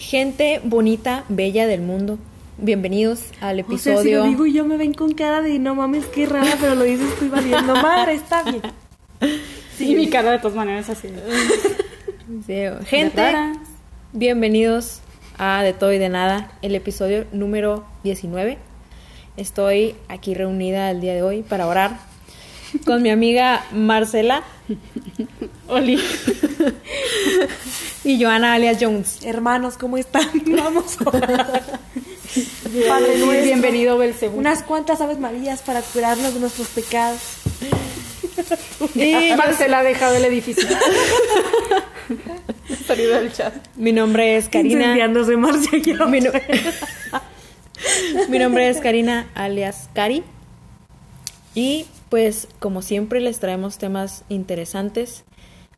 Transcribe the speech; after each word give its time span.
Gente 0.00 0.62
bonita, 0.64 1.24
bella 1.28 1.66
del 1.66 1.82
mundo. 1.82 2.18
Bienvenidos 2.56 3.20
al 3.42 3.60
O 3.60 3.78
sea, 3.78 3.92
episodio. 3.92 4.02
si 4.02 4.10
lo 4.12 4.24
digo 4.24 4.46
yo 4.46 4.64
me 4.64 4.78
ven 4.78 4.94
con 4.94 5.12
cara 5.12 5.42
de 5.42 5.58
no 5.58 5.74
mames, 5.74 6.06
qué 6.06 6.24
rara, 6.24 6.56
pero 6.58 6.74
lo 6.74 6.84
dices 6.84 7.06
estoy 7.06 7.28
valiendo 7.28 7.74
madre, 7.74 8.14
está 8.14 8.42
bien. 8.44 8.62
Sí, 9.76 9.94
mi 9.94 10.08
cara 10.10 10.32
de 10.32 10.38
todas 10.38 10.56
maneras 10.56 10.88
así. 10.88 11.08
Sí, 12.46 12.54
Gente, 12.86 13.22
bienvenidos 14.14 15.00
a 15.36 15.62
De 15.62 15.74
Todo 15.74 15.92
y 15.92 15.98
de 15.98 16.08
Nada, 16.08 16.50
el 16.62 16.74
episodio 16.74 17.26
número 17.32 17.84
19. 18.02 18.56
Estoy 19.36 19.96
aquí 20.08 20.32
reunida 20.32 20.90
el 20.90 21.02
día 21.02 21.12
de 21.12 21.22
hoy 21.22 21.42
para 21.42 21.66
orar 21.66 21.98
con 22.86 23.02
mi 23.02 23.10
amiga 23.10 23.64
Marcela 23.72 24.44
Oli. 25.68 25.98
Y 28.12 28.22
Joana 28.22 28.54
alias 28.54 28.78
Jones. 28.80 29.18
Hermanos, 29.24 29.76
¿cómo 29.78 29.96
están? 29.96 30.28
Vamos 30.46 30.96
a 31.04 31.08
orar. 31.08 31.62
Padre 32.88 33.18
nuestro, 33.18 33.42
Bienvenido, 33.42 33.98
Belcebú. 33.98 34.38
Unas 34.38 34.62
cuantas 34.62 35.00
aves 35.00 35.18
marías 35.18 35.62
para 35.62 35.80
curarnos 35.82 36.32
de 36.34 36.40
nuestros 36.40 36.68
pecados. 36.68 37.20
Y 38.94 39.32
Marcela 39.36 39.80
ha 39.80 39.82
dejado 39.82 40.14
el 40.14 40.24
edificio. 40.24 40.68
Salido 42.86 43.14
del 43.20 43.32
chat. 43.32 43.54
mi 43.76 43.92
nombre 43.92 44.36
es 44.36 44.48
Karina. 44.48 44.80
Incendiándose 44.80 45.36
Marcia 45.36 45.78
y 45.78 45.82
yo. 45.82 46.06
Mi, 46.06 46.20
no- 46.20 46.30
Mi 48.28 48.38
nombre 48.38 48.68
es 48.68 48.78
Karina 48.78 49.28
alias 49.34 49.88
Cari. 49.94 50.22
Y 51.54 51.86
pues 52.08 52.46
como 52.60 52.82
siempre 52.82 53.20
les 53.20 53.40
traemos 53.40 53.78
temas 53.78 54.24
interesantes 54.28 55.24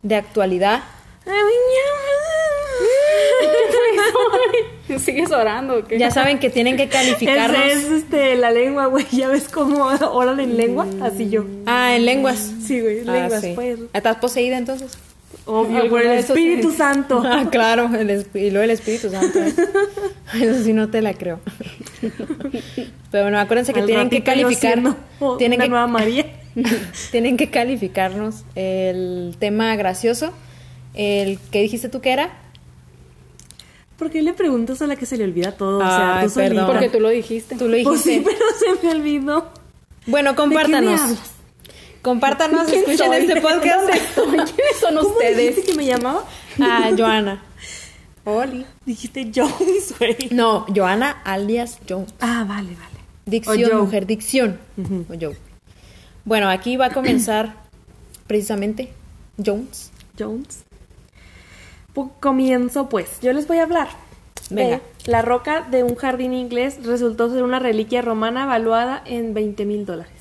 de 0.02 0.16
actualidad. 0.16 0.82
¿Sigues 4.98 5.30
orando 5.32 5.84
qué? 5.86 5.98
Ya 5.98 6.10
saben 6.10 6.38
que 6.38 6.50
tienen 6.50 6.76
que 6.76 6.88
calificarnos. 6.88 7.58
Ese 7.64 7.78
es 7.78 7.90
este, 8.04 8.36
la 8.36 8.50
lengua, 8.50 8.86
güey. 8.86 9.06
¿Ya 9.12 9.28
ves 9.28 9.48
cómo 9.48 9.86
oran 10.12 10.40
en 10.40 10.56
lengua? 10.56 10.86
Así 11.02 11.30
yo. 11.30 11.44
Ah, 11.66 11.94
en 11.96 12.04
lenguas. 12.04 12.52
Sí, 12.64 12.80
güey, 12.80 13.00
Ah, 13.06 13.12
lenguas, 13.12 13.40
sí. 13.40 13.52
pues. 13.54 13.78
¿Estás 13.92 14.16
poseída 14.16 14.58
entonces? 14.58 14.92
Obvio, 15.46 15.88
por 15.88 16.02
el 16.02 16.18
Espíritu. 16.18 16.70
Santo. 16.72 17.22
Ah, 17.26 17.48
claro, 17.50 17.90
el 17.98 18.10
esp- 18.10 18.38
y 18.40 18.50
luego 18.50 18.64
el 18.64 18.70
Espíritu 18.70 19.10
Santo. 19.10 19.38
¿eh? 19.42 19.52
Eso 20.40 20.62
sí 20.62 20.72
no 20.72 20.88
te 20.90 21.02
la 21.02 21.14
creo. 21.14 21.40
Pero 23.10 23.24
bueno, 23.24 23.38
acuérdense 23.40 23.72
que 23.72 23.80
Al 23.80 23.86
tienen 23.86 24.10
que 24.10 24.22
calificar. 24.22 24.80
Tienen 25.38 25.58
una 25.58 25.64
que, 25.64 25.70
nueva 25.70 25.86
María. 25.86 26.26
tienen 27.10 27.36
que 27.36 27.50
calificarnos 27.50 28.44
el 28.54 29.36
tema 29.38 29.74
gracioso. 29.76 30.32
El 30.94 31.38
que 31.50 31.62
dijiste 31.62 31.88
tú 31.88 32.00
que 32.00 32.12
era. 32.12 32.38
¿Por 33.98 34.10
qué 34.10 34.20
le 34.22 34.32
preguntas 34.32 34.82
a 34.82 34.86
la 34.86 34.96
que 34.96 35.06
se 35.06 35.16
le 35.16 35.24
olvida 35.24 35.52
todo? 35.52 35.78
O 35.78 35.80
sea, 35.80 36.24
tú. 36.50 36.66
Porque 36.66 36.88
tú 36.88 37.00
lo 37.00 37.08
dijiste. 37.08 37.56
Tú 37.56 37.68
lo 37.68 37.82
Pues 37.82 38.04
dijiste. 38.04 38.10
sí, 38.14 38.22
pero 38.24 38.78
se 38.80 38.86
me 38.86 38.92
olvidó. 38.92 39.50
Bueno, 40.06 40.30
¿De 40.30 40.36
qué 40.36 40.42
me 40.42 40.48
compártanos. 40.54 41.00
hablas? 41.00 41.30
Compártanos, 42.02 42.66
¿Quién 42.66 42.78
escuchen 42.80 43.06
soy? 43.06 43.16
este 43.18 43.40
podcast. 43.40 43.80
¿Dónde 43.80 43.92
estoy? 43.96 44.26
¿Quiénes 44.54 44.76
son 44.80 44.96
¿Cómo 44.96 45.08
ustedes? 45.10 45.36
dijiste 45.36 45.62
que 45.62 45.74
me 45.76 45.86
llamaba? 45.86 46.24
Ah, 46.60 46.90
Joana. 46.96 47.42
Oli. 48.24 48.66
Dijiste 48.84 49.30
Jones, 49.34 49.94
güey. 49.98 50.16
No, 50.32 50.66
Joana 50.74 51.22
alias 51.24 51.78
Jones. 51.88 52.12
Ah, 52.20 52.44
vale, 52.48 52.70
vale. 52.74 52.92
Dicción, 53.24 53.78
mujer, 53.80 54.06
dicción. 54.06 54.58
O 55.08 55.14
Joe. 55.20 55.36
Bueno, 56.24 56.48
aquí 56.48 56.76
va 56.76 56.86
a 56.86 56.90
comenzar 56.90 57.54
precisamente 58.26 58.92
Jones. 59.44 59.92
Jones. 60.18 60.64
Comienzo 62.20 62.88
pues. 62.88 63.20
Yo 63.20 63.32
les 63.32 63.46
voy 63.46 63.58
a 63.58 63.64
hablar. 63.64 63.88
Venga. 64.50 64.80
de 65.04 65.10
La 65.10 65.22
roca 65.22 65.62
de 65.70 65.82
un 65.82 65.94
jardín 65.94 66.32
inglés 66.34 66.78
resultó 66.84 67.30
ser 67.30 67.42
una 67.42 67.58
reliquia 67.58 68.02
romana 68.02 68.44
valuada 68.46 69.02
en 69.06 69.34
20 69.34 69.64
mil 69.64 69.86
dólares. 69.86 70.12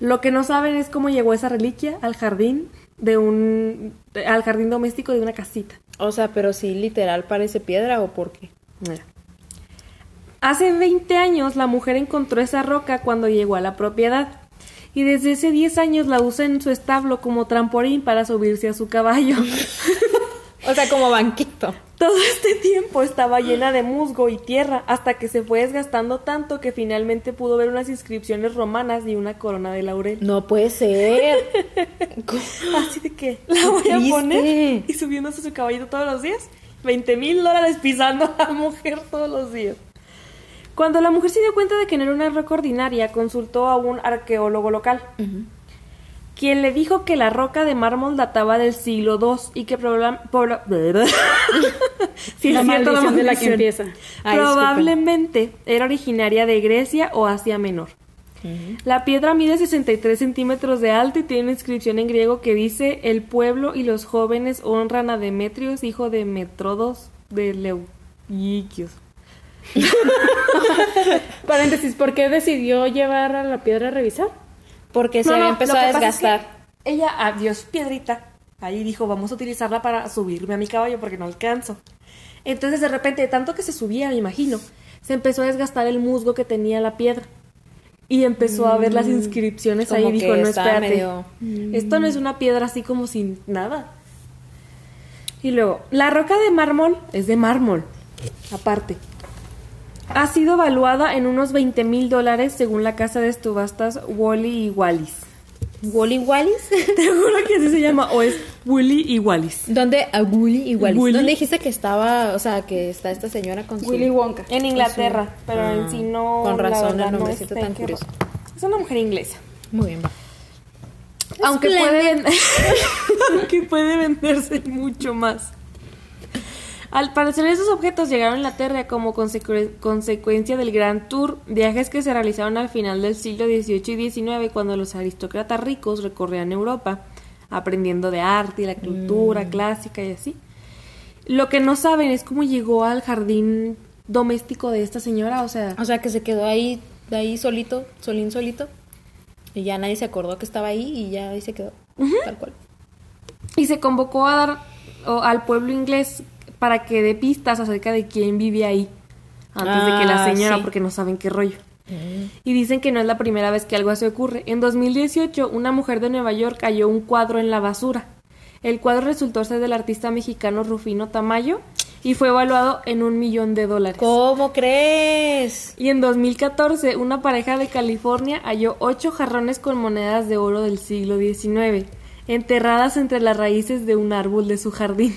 Lo 0.00 0.20
que 0.20 0.30
no 0.30 0.44
saben 0.44 0.76
es 0.76 0.88
cómo 0.88 1.08
llegó 1.08 1.34
esa 1.34 1.48
reliquia 1.48 1.98
al 2.02 2.14
jardín 2.14 2.68
de 2.98 3.18
un 3.18 3.94
de- 4.14 4.26
al 4.26 4.42
jardín 4.42 4.70
doméstico 4.70 5.12
de 5.12 5.20
una 5.20 5.32
casita. 5.32 5.74
O 5.98 6.12
sea, 6.12 6.28
pero 6.28 6.52
si 6.52 6.74
literal 6.74 7.24
parece 7.24 7.58
piedra 7.60 8.00
o 8.00 8.08
por 8.08 8.30
qué. 8.32 8.50
Mira. 8.88 9.04
Hace 10.40 10.72
20 10.72 11.16
años 11.16 11.56
la 11.56 11.66
mujer 11.66 11.96
encontró 11.96 12.40
esa 12.40 12.62
roca 12.62 13.00
cuando 13.00 13.28
llegó 13.28 13.56
a 13.56 13.60
la 13.60 13.74
propiedad 13.74 14.28
y 14.94 15.04
desde 15.04 15.32
hace 15.32 15.50
10 15.50 15.78
años 15.78 16.06
la 16.06 16.20
usa 16.20 16.44
en 16.44 16.60
su 16.60 16.70
establo 16.70 17.20
como 17.20 17.46
trampolín 17.46 18.02
para 18.02 18.24
subirse 18.24 18.68
a 18.68 18.74
su 18.74 18.88
caballo. 18.88 19.36
O 20.66 20.74
sea, 20.74 20.88
como 20.88 21.08
banquito. 21.08 21.74
Todo 21.96 22.16
este 22.18 22.54
tiempo 22.56 23.02
estaba 23.02 23.40
llena 23.40 23.72
de 23.72 23.82
musgo 23.82 24.28
y 24.28 24.36
tierra 24.36 24.84
hasta 24.86 25.14
que 25.14 25.26
se 25.28 25.42
fue 25.42 25.60
desgastando 25.60 26.18
tanto 26.18 26.60
que 26.60 26.72
finalmente 26.72 27.32
pudo 27.32 27.56
ver 27.56 27.68
unas 27.68 27.88
inscripciones 27.88 28.54
romanas 28.54 29.04
y 29.06 29.14
una 29.14 29.38
corona 29.38 29.72
de 29.72 29.82
laurel. 29.82 30.18
No 30.20 30.46
puede 30.46 30.70
ser. 30.70 31.38
Así 32.76 33.00
de 33.00 33.14
que 33.14 33.38
la 33.46 33.68
voy 33.68 33.90
a 33.90 34.10
poner 34.10 34.84
y 34.86 34.92
subiéndose 34.92 35.40
a 35.40 35.44
su 35.44 35.52
caballito 35.52 35.86
todos 35.86 36.06
los 36.06 36.22
días. 36.22 36.48
20 36.84 37.16
mil 37.16 37.38
dólares 37.38 37.78
pisando 37.82 38.24
a 38.38 38.44
la 38.44 38.52
mujer 38.52 39.00
todos 39.10 39.28
los 39.28 39.52
días. 39.52 39.76
Cuando 40.78 41.00
la 41.00 41.10
mujer 41.10 41.30
se 41.30 41.40
dio 41.40 41.52
cuenta 41.54 41.76
de 41.76 41.88
que 41.88 41.96
no 41.96 42.04
era 42.04 42.12
una 42.12 42.30
roca 42.30 42.54
ordinaria, 42.54 43.10
consultó 43.10 43.66
a 43.66 43.76
un 43.76 43.98
arqueólogo 43.98 44.70
local, 44.70 45.02
quien 46.36 46.62
le 46.62 46.72
dijo 46.72 47.04
que 47.04 47.16
la 47.16 47.30
roca 47.30 47.64
de 47.64 47.74
mármol 47.74 48.16
databa 48.16 48.58
del 48.58 48.72
siglo 48.72 49.18
II 49.20 49.60
y 49.60 49.64
que 49.64 49.76
probablemente... 49.76 50.30
Sí, 52.38 52.52
la 52.52 52.60
es 52.60 52.66
cierto, 52.66 52.92
maldición 52.92 53.16
de 53.16 53.22
la 53.24 53.34
que 53.34 53.50
maldición. 53.50 53.52
empieza. 53.54 53.84
Ay, 54.22 54.38
Probablemente 54.38 55.50
era 55.66 55.84
originaria 55.84 56.46
de 56.46 56.60
Grecia 56.60 57.10
o 57.12 57.26
Asia 57.26 57.58
Menor. 57.58 57.88
La 58.84 59.04
piedra 59.04 59.34
mide 59.34 59.58
63 59.58 60.16
centímetros 60.16 60.80
de 60.80 60.92
alto 60.92 61.18
y 61.18 61.24
tiene 61.24 61.42
una 61.42 61.52
inscripción 61.52 61.98
en 61.98 62.06
griego 62.06 62.40
que 62.40 62.54
dice: 62.54 63.00
El 63.02 63.22
pueblo 63.22 63.74
y 63.74 63.82
los 63.82 64.04
jóvenes 64.04 64.60
honran 64.62 65.10
a 65.10 65.18
Demetrios, 65.18 65.82
hijo 65.82 66.08
de 66.08 66.24
Metrodos 66.24 67.10
de 67.30 67.52
Leuquios. 67.52 68.92
Paréntesis, 71.46 71.94
¿por 71.94 72.14
qué 72.14 72.28
decidió 72.28 72.86
llevar 72.86 73.34
a 73.36 73.44
la 73.44 73.62
piedra 73.64 73.88
a 73.88 73.90
revisar? 73.90 74.28
Porque 74.92 75.22
se 75.22 75.30
No, 75.30 75.36
había 75.36 75.48
empezado 75.50 75.78
a 75.78 75.82
es 75.90 75.96
que 75.96 76.04
desgastar. 76.06 76.46
ella, 76.84 77.08
adiós, 77.26 77.66
piedrita. 77.70 78.24
Ahí 78.60 78.82
dijo: 78.84 79.06
Vamos 79.06 79.30
a 79.32 79.34
utilizarla 79.34 79.82
para 79.82 80.08
subirme 80.08 80.54
a 80.54 80.56
mi 80.56 80.66
caballo 80.66 80.98
porque 80.98 81.18
no 81.18 81.24
alcanzo. 81.26 81.76
Entonces, 82.44 82.80
de 82.80 82.88
repente, 82.88 83.22
de 83.22 83.28
tanto 83.28 83.54
que 83.54 83.62
se 83.62 83.72
subía, 83.72 84.08
me 84.08 84.16
imagino, 84.16 84.58
se 85.00 85.14
empezó 85.14 85.42
a 85.42 85.46
desgastar 85.46 85.86
el 85.86 85.98
musgo 85.98 86.34
que 86.34 86.44
tenía 86.44 86.80
la 86.80 86.96
piedra. 86.96 87.22
Y 88.10 88.24
empezó 88.24 88.66
a 88.66 88.78
ver 88.78 88.94
las 88.94 89.06
inscripciones 89.06 89.92
ahí 89.92 90.04
Mm, 90.04 90.08
y 90.08 90.12
dijo, 90.12 90.34
no, 90.34 90.48
espérate. 90.48 90.80
medio- 90.80 91.24
Esto 91.74 92.00
no 92.00 92.06
es 92.06 92.16
una 92.16 92.38
piedra 92.38 92.64
así 92.64 92.82
como 92.82 93.06
sin 93.06 93.38
nada. 93.46 93.92
Y 95.42 95.50
luego, 95.50 95.80
la 95.90 96.08
roca 96.08 96.38
de 96.38 96.50
mármol 96.50 96.96
es 97.12 97.26
de 97.26 97.36
mármol, 97.36 97.84
aparte. 98.50 98.96
Ha 100.14 100.26
sido 100.26 100.54
evaluada 100.54 101.14
en 101.16 101.26
unos 101.26 101.52
20 101.52 101.84
mil 101.84 102.08
dólares 102.08 102.52
según 102.56 102.82
la 102.84 102.96
casa 102.96 103.20
de 103.20 103.32
subastas 103.32 104.00
Wally 104.08 104.66
y 104.66 104.70
Wallis. 104.70 105.12
¿Wally 105.82 106.18
Wallis? 106.18 106.68
Te 106.96 107.06
juro 107.08 107.36
que 107.46 107.56
así 107.56 107.70
se 107.70 107.80
llama, 107.80 108.10
o 108.12 108.22
es 108.22 108.34
Willy 108.66 109.04
y 109.06 109.18
Wallis. 109.20 109.62
¿Dónde? 109.68 110.08
A 110.12 110.22
Wally 110.22 110.62
y 110.70 110.74
Wallis. 110.76 111.00
Willy. 111.00 111.12
¿Dónde 111.16 111.30
dijiste 111.30 111.58
que 111.60 111.68
estaba, 111.68 112.34
o 112.34 112.38
sea, 112.38 112.62
que 112.62 112.90
está 112.90 113.10
esta 113.12 113.28
señora 113.28 113.64
con 113.66 113.78
su... 113.80 113.88
Willy 113.90 114.10
Wonka. 114.10 114.44
En 114.48 114.64
Inglaterra, 114.66 115.28
pero 115.46 115.60
Ah, 115.60 115.74
en 115.74 115.90
sí 115.90 116.02
no. 116.02 116.40
con 116.42 116.58
razón 116.58 116.88
el 116.90 116.96
verdad, 116.96 117.10
no 117.12 117.18
nombrecito 117.18 117.54
está 117.54 117.66
tan 117.66 117.74
curioso. 117.74 118.06
Es 118.56 118.62
una 118.64 118.78
mujer 118.78 118.96
inglesa. 118.96 119.36
Muy 119.70 119.86
bien, 119.88 120.02
va. 120.04 120.10
Aunque 121.44 121.68
puede, 121.68 122.24
aunque 123.38 123.62
puede 123.62 123.96
venderse 123.98 124.60
mucho 124.66 125.14
más. 125.14 125.52
Al 126.90 127.12
parecer 127.12 127.46
esos 127.46 127.68
objetos 127.68 128.08
llegaron 128.08 128.34
a 128.34 128.38
Inglaterra 128.38 128.86
como 128.86 129.14
consecu- 129.14 129.76
consecuencia 129.78 130.56
del 130.56 130.72
Gran 130.72 131.08
Tour, 131.08 131.38
viajes 131.46 131.90
que 131.90 132.00
se 132.02 132.12
realizaron 132.14 132.56
al 132.56 132.70
final 132.70 133.02
del 133.02 133.14
siglo 133.14 133.44
XVIII 133.46 134.06
y 134.06 134.10
XIX 134.10 134.50
cuando 134.52 134.76
los 134.76 134.94
aristócratas 134.94 135.60
ricos 135.60 136.02
recorrían 136.02 136.50
Europa, 136.50 137.00
aprendiendo 137.50 138.10
de 138.10 138.20
arte 138.20 138.62
y 138.62 138.66
la 138.66 138.74
cultura 138.74 139.42
Mm. 139.44 139.50
clásica 139.50 140.02
y 140.02 140.12
así. 140.12 140.34
Lo 141.26 141.50
que 141.50 141.60
no 141.60 141.76
saben 141.76 142.10
es 142.10 142.24
cómo 142.24 142.42
llegó 142.42 142.84
al 142.84 143.02
jardín 143.02 143.76
doméstico 144.06 144.70
de 144.70 144.82
esta 144.82 144.98
señora, 145.00 145.42
o 145.42 145.48
sea, 145.48 145.76
O 145.78 145.84
sea, 145.84 145.98
que 145.98 146.08
se 146.08 146.22
quedó 146.22 146.46
ahí, 146.46 146.80
de 147.10 147.16
ahí 147.18 147.36
solito, 147.36 147.84
solín 148.00 148.30
solito. 148.30 148.66
Y 149.54 149.62
ya 149.64 149.76
nadie 149.76 149.96
se 149.96 150.06
acordó 150.06 150.38
que 150.38 150.46
estaba 150.46 150.68
ahí 150.68 150.90
y 150.94 151.10
ya 151.10 151.30
ahí 151.30 151.42
se 151.42 151.52
quedó. 151.52 151.72
Tal 152.24 152.38
cual. 152.38 152.52
y 153.56 153.66
se 153.66 153.80
convocó 153.80 154.26
a 154.26 154.36
dar 154.36 154.58
o, 155.06 155.20
al 155.20 155.44
pueblo 155.44 155.72
inglés 155.72 156.22
para 156.58 156.84
que 156.84 157.02
dé 157.02 157.14
pistas 157.14 157.60
acerca 157.60 157.92
de 157.92 158.06
quién 158.06 158.38
vive 158.38 158.64
ahí 158.64 158.88
antes 159.54 159.84
de 159.86 159.98
que 159.98 160.04
la 160.06 160.24
Ah, 160.24 160.32
señora, 160.32 160.56
sí. 160.56 160.62
porque 160.62 160.80
no 160.80 160.90
saben 160.90 161.16
qué 161.16 161.30
rollo. 161.30 161.56
Y 162.44 162.52
dicen 162.52 162.80
que 162.80 162.92
no 162.92 163.00
es 163.00 163.06
la 163.06 163.16
primera 163.16 163.50
vez 163.50 163.64
que 163.64 163.74
algo 163.74 163.88
así 163.90 164.04
ocurre. 164.04 164.42
En 164.46 164.60
2018, 164.60 165.48
una 165.48 165.72
mujer 165.72 166.00
de 166.00 166.10
Nueva 166.10 166.32
York 166.32 166.58
cayó 166.60 166.86
un 166.86 167.00
cuadro 167.00 167.38
en 167.38 167.50
la 167.50 167.60
basura. 167.60 168.08
El 168.62 168.78
cuadro 168.80 169.06
resultó 169.06 169.42
ser 169.44 169.60
del 169.60 169.72
artista 169.72 170.10
mexicano 170.10 170.64
Rufino 170.64 171.08
Tamayo 171.08 171.60
y 172.04 172.12
fue 172.14 172.28
evaluado 172.28 172.80
en 172.84 173.02
un 173.02 173.18
millón 173.18 173.54
de 173.54 173.66
dólares. 173.66 173.98
¿Cómo 173.98 174.52
crees? 174.52 175.74
Y 175.78 175.88
en 175.88 176.00
2014, 176.02 176.96
una 176.96 177.22
pareja 177.22 177.56
de 177.56 177.68
California 177.68 178.40
halló 178.44 178.76
ocho 178.80 179.10
jarrones 179.10 179.58
con 179.58 179.78
monedas 179.78 180.28
de 180.28 180.36
oro 180.36 180.60
del 180.60 180.78
siglo 180.78 181.16
XIX, 181.18 181.86
enterradas 182.26 182.96
entre 182.96 183.20
las 183.20 183.36
raíces 183.36 183.86
de 183.86 183.96
un 183.96 184.12
árbol 184.12 184.46
de 184.46 184.58
su 184.58 184.70
jardín. 184.70 185.16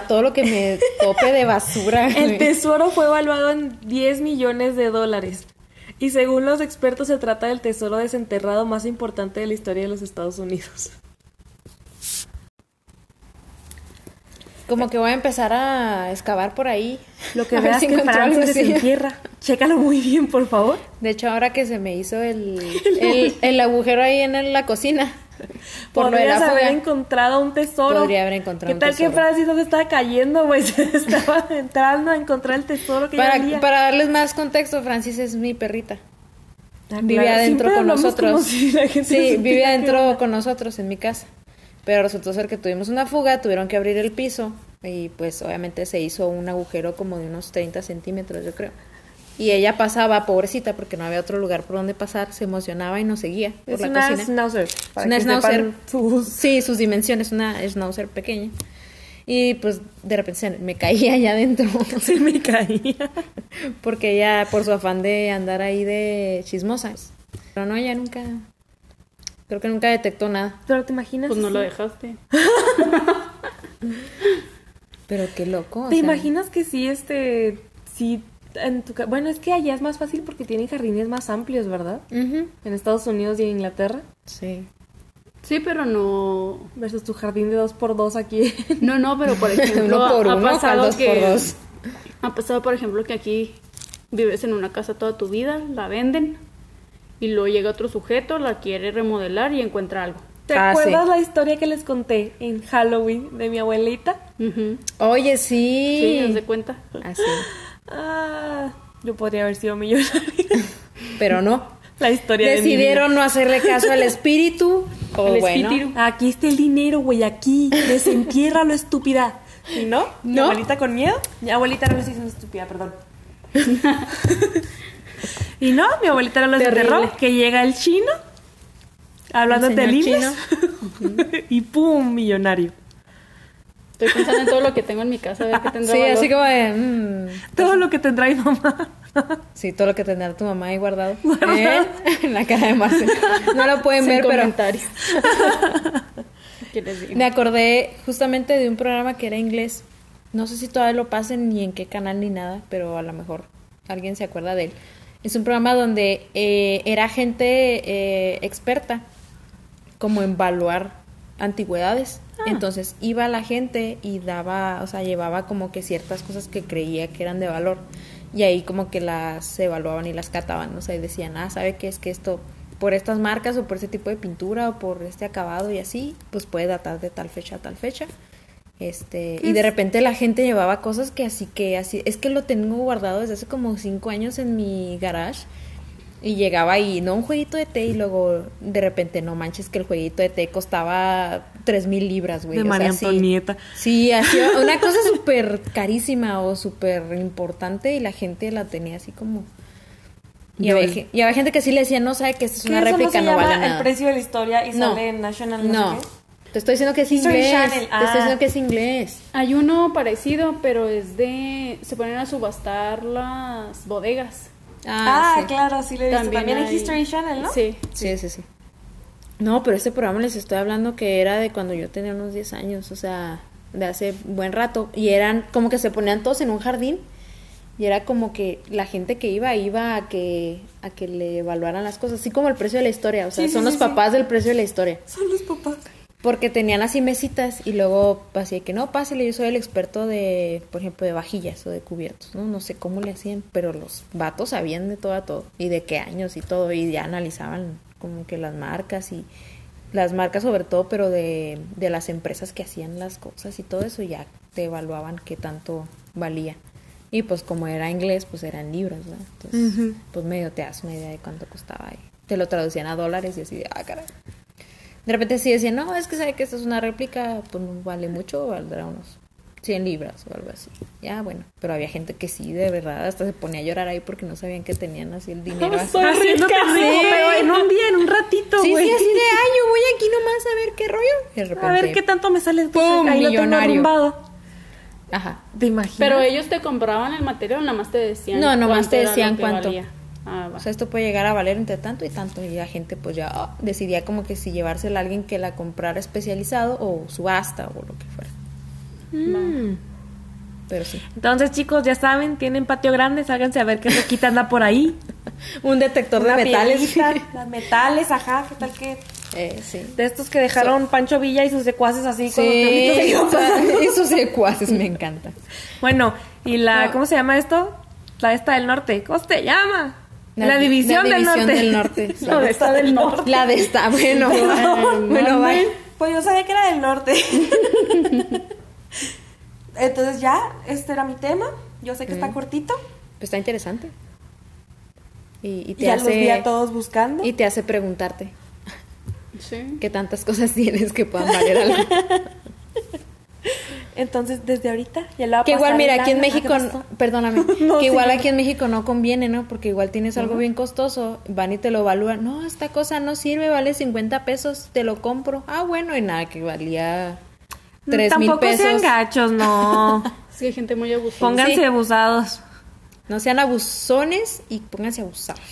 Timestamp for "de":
1.32-1.44, 4.76-4.90, 9.40-9.46, 9.84-9.88, 21.00-21.10, 47.18-47.26, 60.02-60.16, 65.02-65.30, 65.84-66.42, 87.50-87.56, 103.38-103.48, 106.34-106.42, 112.50-112.56, 129.76-129.86, 136.44-136.72, 142.68-142.74, 148.58-148.68, 154.54-154.64, 167.40-167.48, 174.10-174.16, 177.00-177.10, 179.52-179.60, 187.56-187.66, 188.60-188.80, 190.22-190.28, 192.58-192.64, 204.06-204.12, 211.16-211.78, 221.38-221.50, 223.72-223.84, 232.78-232.82, 234.50-234.56, 238.56-238.60, 240.06-240.62, 241.06-241.12, 241.70-241.80, 244.88-244.96, 245.68-245.82, 251.10-251.58, 251.76-251.90, 261.10-261.18, 263.56-263.66, 265.06-265.12, 272.52-272.70, 279.04-279.10, 281.40-281.44, 306.22-306.34, 309.96-310.04, 322.40-322.50, 323.46-323.54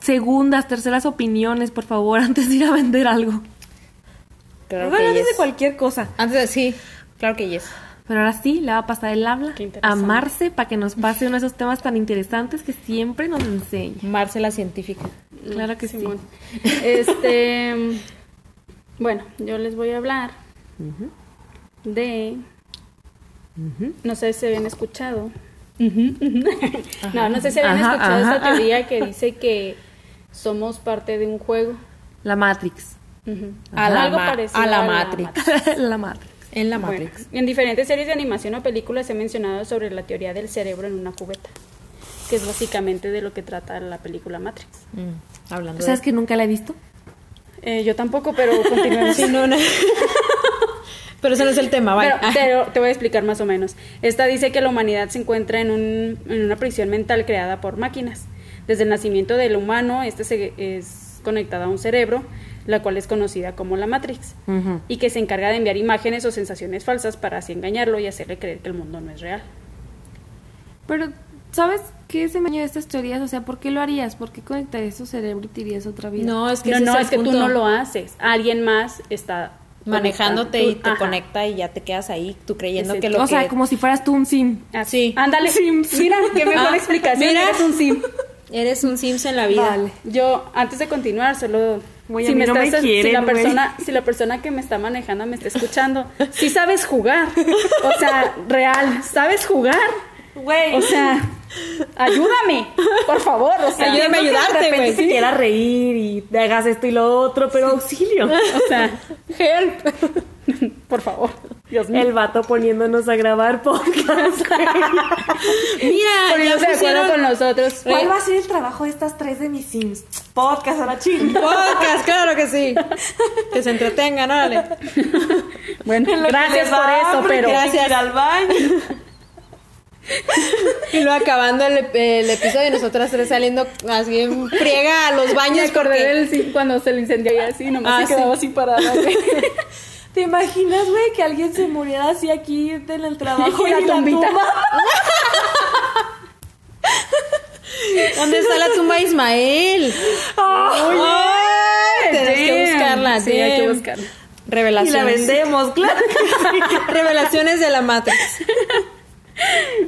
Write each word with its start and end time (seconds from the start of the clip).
Segundas, 0.00 0.66
terceras 0.68 1.04
opiniones, 1.04 1.70
por 1.70 1.84
favor, 1.84 2.20
antes 2.22 2.48
de 2.48 2.54
ir 2.54 2.64
a 2.64 2.70
vender 2.70 3.06
algo. 3.06 3.42
Claro 4.68 4.88
bueno, 4.88 5.04
que 5.04 5.08
antes 5.10 5.26
de 5.26 5.36
cualquier 5.36 5.76
cosa. 5.76 6.08
Antes 6.16 6.40
de, 6.40 6.46
sí, 6.46 6.74
claro 7.22 7.36
que 7.36 7.48
yes. 7.48 7.64
Pero 8.08 8.18
ahora 8.18 8.32
sí, 8.32 8.60
le 8.60 8.72
va 8.72 8.78
a 8.78 8.86
pasar 8.86 9.12
el 9.12 9.24
habla 9.24 9.54
a. 9.82 9.94
Marce 9.94 10.50
para 10.50 10.68
que 10.68 10.76
nos 10.76 10.96
pase 10.96 11.28
uno 11.28 11.38
de 11.38 11.46
esos 11.46 11.56
temas 11.56 11.80
tan 11.80 11.96
interesantes 11.96 12.64
que 12.64 12.72
siempre 12.72 13.28
nos 13.28 13.44
enseña. 13.44 13.94
Marce 14.02 14.40
la 14.40 14.50
científica. 14.50 15.04
Claro 15.48 15.78
que 15.78 15.86
sí. 15.86 16.04
Este. 16.82 18.00
bueno, 18.98 19.22
yo 19.38 19.56
les 19.56 19.76
voy 19.76 19.90
a 19.90 19.98
hablar 19.98 20.32
de. 21.84 22.38
No 24.02 24.16
sé 24.16 24.32
si 24.32 24.46
habían 24.46 24.66
escuchado. 24.66 25.30
no, 25.78 27.28
no 27.28 27.40
sé 27.40 27.50
si 27.52 27.60
habían 27.60 27.76
Ajá, 27.78 27.92
escuchado 27.94 28.24
ajá, 28.24 28.34
esta 28.36 28.48
teoría 28.48 28.86
que 28.88 29.06
dice 29.06 29.36
que 29.36 29.76
somos 30.32 30.78
parte 30.78 31.18
de 31.18 31.26
un 31.28 31.38
juego. 31.38 31.74
La 32.24 32.34
Matrix. 32.34 32.96
Ujú. 33.26 33.52
A 33.74 33.90
la 33.90 34.02
Algo 34.02 34.18
ma- 34.18 34.26
parecido 34.26 34.60
a 34.60 34.66
la 34.66 34.82
Matrix. 34.82 35.30
la 35.78 35.98
Matrix. 35.98 36.31
En 36.52 36.70
la 36.70 36.78
Bueno, 36.78 37.04
Matrix. 37.04 37.26
en 37.32 37.46
diferentes 37.46 37.88
series 37.88 38.06
de 38.06 38.12
animación 38.12 38.54
o 38.54 38.62
películas 38.62 39.06
se 39.06 39.12
ha 39.12 39.16
mencionado 39.16 39.64
sobre 39.64 39.90
la 39.90 40.02
teoría 40.02 40.34
del 40.34 40.48
cerebro 40.48 40.86
en 40.86 40.98
una 40.98 41.12
cubeta, 41.12 41.48
que 42.28 42.36
es 42.36 42.46
básicamente 42.46 43.10
de 43.10 43.22
lo 43.22 43.32
que 43.32 43.42
trata 43.42 43.80
la 43.80 43.98
película 43.98 44.38
Matrix. 44.38 44.68
Mm, 44.92 45.52
hablando 45.52 45.82
¿Sabes 45.82 46.00
de... 46.00 46.04
que 46.04 46.12
nunca 46.12 46.36
la 46.36 46.44
he 46.44 46.46
visto? 46.46 46.74
Eh, 47.62 47.84
yo 47.84 47.94
tampoco, 47.96 48.32
pero 48.34 48.52
continuemos. 48.62 49.16
Sí, 49.16 49.24
no, 49.28 49.46
no. 49.46 49.56
Pero 51.20 51.34
ese 51.34 51.44
no 51.44 51.50
es 51.50 51.58
el 51.58 51.70
tema, 51.70 51.94
vaya. 51.94 52.20
Pero 52.34 52.64
te, 52.64 52.72
te 52.72 52.80
voy 52.80 52.88
a 52.88 52.92
explicar 52.92 53.22
más 53.22 53.40
o 53.40 53.46
menos. 53.46 53.76
Esta 54.02 54.26
dice 54.26 54.50
que 54.50 54.60
la 54.60 54.68
humanidad 54.68 55.08
se 55.10 55.20
encuentra 55.20 55.60
en, 55.60 55.70
un- 55.70 56.18
en 56.28 56.44
una 56.44 56.56
prisión 56.56 56.88
mental 56.88 57.24
creada 57.26 57.60
por 57.60 57.76
máquinas. 57.76 58.24
Desde 58.66 58.82
el 58.82 58.88
nacimiento 58.88 59.36
del 59.36 59.54
humano, 59.54 60.02
este 60.02 60.24
se- 60.24 60.52
es 60.58 61.20
conectado 61.22 61.64
a 61.64 61.68
un 61.68 61.78
cerebro, 61.78 62.24
la 62.66 62.82
cual 62.82 62.96
es 62.96 63.06
conocida 63.06 63.56
como 63.56 63.76
la 63.76 63.86
Matrix, 63.86 64.34
y 64.88 64.96
que 64.98 65.10
se 65.10 65.18
encarga 65.18 65.48
de 65.48 65.56
enviar 65.56 65.76
imágenes 65.76 66.24
o 66.24 66.30
sensaciones 66.30 66.84
falsas 66.84 67.16
para 67.16 67.38
así 67.38 67.52
engañarlo 67.52 67.98
y 67.98 68.06
hacerle 68.06 68.38
creer 68.38 68.58
que 68.58 68.68
el 68.68 68.74
mundo 68.74 69.00
no 69.00 69.10
es 69.10 69.20
real. 69.20 69.42
Pero, 70.86 71.08
¿sabes 71.52 71.80
qué 72.08 72.28
se 72.28 72.40
me 72.40 72.50
de 72.50 72.64
estas 72.64 72.86
teorías? 72.86 73.20
O 73.22 73.28
sea, 73.28 73.44
¿por 73.44 73.58
qué 73.58 73.70
lo 73.70 73.80
harías? 73.80 74.16
¿Por 74.16 74.32
qué 74.32 74.42
conectarías 74.42 74.96
tu 74.96 75.06
cerebro 75.06 75.44
y 75.44 75.48
te 75.48 75.60
irías 75.62 75.86
a 75.86 75.90
otra 75.90 76.10
vida? 76.10 76.24
No, 76.24 76.50
es 76.50 76.60
que 76.60 76.70
no, 76.70 76.80
no, 76.80 76.98
es 76.98 77.08
que 77.10 77.16
tú 77.18 77.32
no 77.32 77.48
lo 77.48 77.66
haces. 77.66 78.14
Alguien 78.18 78.62
más 78.62 79.02
está 79.10 79.52
manejándote 79.84 80.62
y 80.62 80.74
te 80.76 80.90
Ajá. 80.90 80.98
conecta 80.98 81.46
y 81.46 81.56
ya 81.56 81.68
te 81.68 81.80
quedas 81.80 82.08
ahí, 82.10 82.36
tú 82.46 82.56
creyendo 82.56 82.94
que 83.00 83.10
lo 83.10 83.18
o 83.18 83.22
que... 83.22 83.28
sea, 83.28 83.48
como 83.48 83.66
si 83.66 83.76
fueras 83.76 84.04
tú 84.04 84.12
un 84.12 84.26
sim. 84.26 84.60
Así. 84.72 85.08
Sí. 85.08 85.14
Ándale. 85.16 85.50
Mira, 85.98 86.16
qué 86.34 86.46
mejor 86.46 86.68
Ah, 86.72 86.76
explicación. 86.76 87.28
mira. 87.28 87.42
Eres 87.48 87.60
un 87.60 87.72
sim. 87.72 88.02
Eres 88.52 88.84
un 88.84 88.98
Sims 88.98 89.24
en 89.24 89.36
la 89.36 89.46
vida. 89.46 89.62
Vale. 89.66 89.90
Yo, 90.04 90.44
antes 90.54 90.78
de 90.78 90.86
continuar, 90.86 91.36
solo. 91.40 91.80
No 92.12 92.54
me 92.54 92.70
si 92.80 93.02
la 93.12 93.22
persona, 93.22 93.74
si 93.84 93.92
la 93.92 94.02
persona 94.02 94.42
que 94.42 94.50
me 94.50 94.60
está 94.60 94.78
manejando 94.78 95.26
me 95.26 95.36
está 95.36 95.48
escuchando, 95.48 96.06
sí 96.30 96.50
sabes 96.50 96.84
jugar. 96.84 97.28
O 97.84 97.98
sea, 97.98 98.34
real, 98.48 99.02
sabes 99.02 99.46
jugar. 99.46 99.78
Güey. 100.34 100.74
O 100.74 100.82
sea, 100.82 101.20
ayúdame, 101.96 102.68
por 103.06 103.20
favor. 103.20 103.54
O 103.66 103.70
sea, 103.72 103.92
Ayúdame 103.92 104.18
a 104.18 104.20
ayudarte, 104.20 104.58
de 104.58 104.70
repente 104.70 104.92
güey. 104.92 104.96
te 104.96 105.08
quiera 105.08 105.30
reír 105.32 105.96
y 105.96 106.20
te 106.22 106.38
hagas 106.38 106.66
esto 106.66 106.86
y 106.86 106.90
lo 106.90 107.20
otro, 107.20 107.50
pero 107.50 107.68
auxilio. 107.68 108.26
O 108.26 108.68
sea, 108.68 108.90
Help. 109.38 110.72
por 110.88 111.00
favor. 111.00 111.30
Dios 111.72 111.88
mío. 111.88 112.02
El 112.02 112.12
vato 112.12 112.42
poniéndonos 112.42 113.08
a 113.08 113.16
grabar 113.16 113.62
podcast. 113.62 114.42
Mira, 115.82 116.10
Poniéndose 116.30 116.66
de 116.66 116.74
acuerdo 116.74 117.10
con 117.12 117.22
nosotros. 117.22 117.80
¿Cuál 117.82 118.10
va 118.10 118.16
a 118.16 118.20
ser 118.20 118.34
el 118.34 118.46
trabajo 118.46 118.84
de 118.84 118.90
estas 118.90 119.16
tres 119.16 119.40
de 119.40 119.48
mis 119.48 119.64
sims? 119.64 120.04
Podcast, 120.34 120.80
ahora 120.80 120.98
ching. 120.98 121.32
podcast, 121.32 122.04
claro 122.04 122.36
que 122.36 122.46
sí. 122.46 122.74
Que 123.54 123.62
se 123.62 123.70
entretengan, 123.70 124.30
órale. 124.30 124.62
Bueno, 125.86 126.14
lo 126.14 126.28
gracias 126.28 126.68
por 126.68 126.90
eso, 126.90 127.24
pero. 127.26 127.48
ir 127.48 127.94
al 127.94 128.12
baño. 128.12 128.54
Y 130.92 131.00
luego 131.00 131.12
acabando 131.12 131.64
el, 131.66 131.86
el 131.94 132.28
episodio, 132.28 132.70
nosotras 132.70 133.10
tres 133.10 133.28
saliendo 133.30 133.66
así 133.88 134.20
en 134.20 134.48
friega 134.50 135.08
a 135.08 135.12
los 135.12 135.28
Me 135.28 135.34
baños 135.34 135.70
acordé 135.70 135.88
porque... 136.28 136.36
del 136.36 136.52
cuando 136.52 136.78
se 136.80 136.92
le 136.92 137.00
incendió 137.00 137.32
y 137.32 137.38
así, 137.38 137.70
nomás 137.70 138.02
Ah, 138.02 138.06
se 138.06 138.14
quedaba 138.14 138.36
sí. 138.36 138.46
así 138.46 138.48
parada. 138.54 138.92
¿Te 140.14 140.20
imaginas, 140.22 140.86
güey, 140.88 141.12
que 141.16 141.22
alguien 141.22 141.54
se 141.54 141.66
muriera 141.68 142.10
así 142.10 142.30
aquí 142.30 142.70
en 142.70 142.90
el 143.04 143.16
trabajo 143.16 143.66
Y 143.66 143.70
la 143.70 143.80
y 143.80 143.86
tumbita. 143.86 144.26
tumba? 144.28 144.42
¿Dónde 148.16 148.38
está 148.38 148.58
la 148.58 148.68
tumba 148.74 148.96
de 148.96 149.02
Ismael? 149.02 149.94
Ay, 150.36 152.08
tenemos 152.10 152.34
que 152.38 152.50
Damn. 152.62 152.72
buscarla. 152.72 153.20
Sí, 153.20 153.30
hay 153.40 153.56
que 153.56 153.62
damn. 153.66 153.74
buscarla. 153.74 154.04
Y 154.04 154.50
Revelaciones. 154.50 154.94
la 154.94 155.04
vendemos, 155.04 155.70
claro. 155.72 156.00
Revelaciones 156.88 157.60
de 157.60 157.70
la 157.70 157.80
Matrix. 157.80 158.18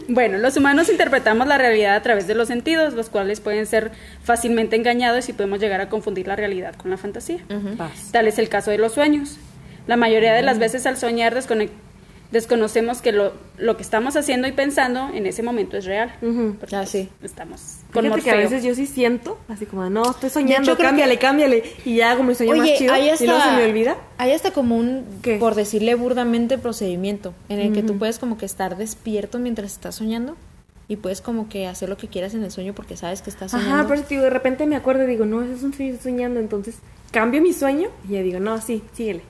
Bueno, 0.09 0.39
los 0.39 0.57
humanos 0.57 0.89
interpretamos 0.89 1.47
la 1.47 1.59
realidad 1.59 1.95
a 1.97 2.03
través 2.03 2.27
de 2.27 2.35
los 2.35 2.49
sentidos, 2.49 2.95
los 2.95 3.11
cuales 3.11 3.41
pueden 3.41 3.67
ser 3.67 3.93
fácilmente 4.25 4.75
engañados 4.77 5.29
y 5.29 5.35
podemos 5.35 5.61
llegar 5.61 5.83
a 5.83 5.89
confundir 5.91 6.27
la 6.27 6.35
realidad 6.37 6.75
con 6.77 6.91
la 6.91 6.97
fantasía. 6.97 7.39
Tal 8.11 8.27
es 8.27 8.39
el 8.39 8.49
caso 8.49 8.71
de 8.71 8.79
los 8.79 8.95
sueños. 8.95 9.37
La 9.87 9.97
mayoría 9.97 10.33
de 10.35 10.43
las 10.43 10.59
veces 10.59 10.87
al 10.87 10.97
soñar 10.97 11.35
desconec- 11.35 11.71
desconocemos 12.31 13.01
que 13.01 13.13
lo, 13.13 13.33
lo 13.59 13.77
que 13.77 13.83
estamos 13.83 14.17
haciendo 14.17 14.49
y 14.49 14.53
pensando 14.53 15.09
en 15.15 15.27
ese 15.27 15.43
momento 15.43 15.77
es 15.77 15.85
real. 15.85 16.17
Ujú. 16.21 16.57
Porque, 16.59 16.75
Ah, 16.75 16.81
pues, 16.81 16.91
sí. 16.91 17.09
Estamos 17.23 17.77
con 17.93 18.03
Fíjate 18.05 18.23
que 18.23 18.31
a 18.31 18.37
veces 18.37 18.65
yo 18.65 18.75
sí 18.75 18.87
siento, 18.87 19.39
así 19.49 19.67
como, 19.67 19.89
no, 19.89 20.11
estoy 20.11 20.31
soñando, 20.31 20.73
hecho, 20.73 20.83
cámbiale, 20.83 21.19
cámbiale. 21.19 21.63
Y 21.85 21.97
ya 21.97 22.11
hago 22.13 22.25
mi 22.25 22.35
sueño 22.35 22.57
más 22.57 22.69
chido. 22.75 22.93
hay 22.93 23.11
Y 23.21 23.27
luego 23.27 23.41
se 23.43 23.51
me 23.53 23.65
olvida. 23.67 23.97
Hay 24.19 24.33
hasta 24.33 24.51
como 24.51 24.77
un, 24.77 25.05
¿Qué? 25.23 25.37
por 25.37 25.55
decirle 25.55 25.95
burdamente, 25.95 26.59
procedimiento 26.59 27.35
en 27.49 27.61
el 27.61 27.73
que 27.73 27.83
tú 27.83 27.99
puedes 27.99 28.19
como 28.19 28.37
que 28.37 28.47
estar 28.47 28.77
despierto 28.77 29.39
mientras 29.39 29.71
estás 29.73 29.95
soñando 29.95 30.37
y 30.89 30.97
puedes 30.97 31.21
como 31.21 31.49
que 31.49 31.67
hacer 31.69 31.89
lo 31.89 31.97
que 31.97 32.09
quieras 32.09 32.35
en 32.35 32.43
el 32.43 32.51
sueño 32.51 32.75
porque 32.75 32.97
sabes 32.97 33.23
que 33.23 33.31
estás 33.31 33.53
soñando. 33.53 33.75
Ajá, 33.75 33.87
pero 33.89 34.03
si 34.09 34.17
de 34.17 34.29
repente 34.31 34.67
me 34.67 34.75
acuerdo 34.77 35.05
y 35.05 35.07
digo, 35.07 35.25
no, 35.25 35.43
eso 35.43 35.53
es 35.55 35.63
un 35.63 35.73
sueño, 35.73 35.95
estoy 35.95 36.13
soñando. 36.13 36.41
Entonces 36.41 36.75
cambio 37.13 37.41
mi 37.41 37.53
sueño 37.53 37.91
y 38.09 38.15
ya 38.15 38.23
digo, 38.23 38.41
no, 38.41 38.61
sí, 38.61 38.83
síguele. 38.93 39.23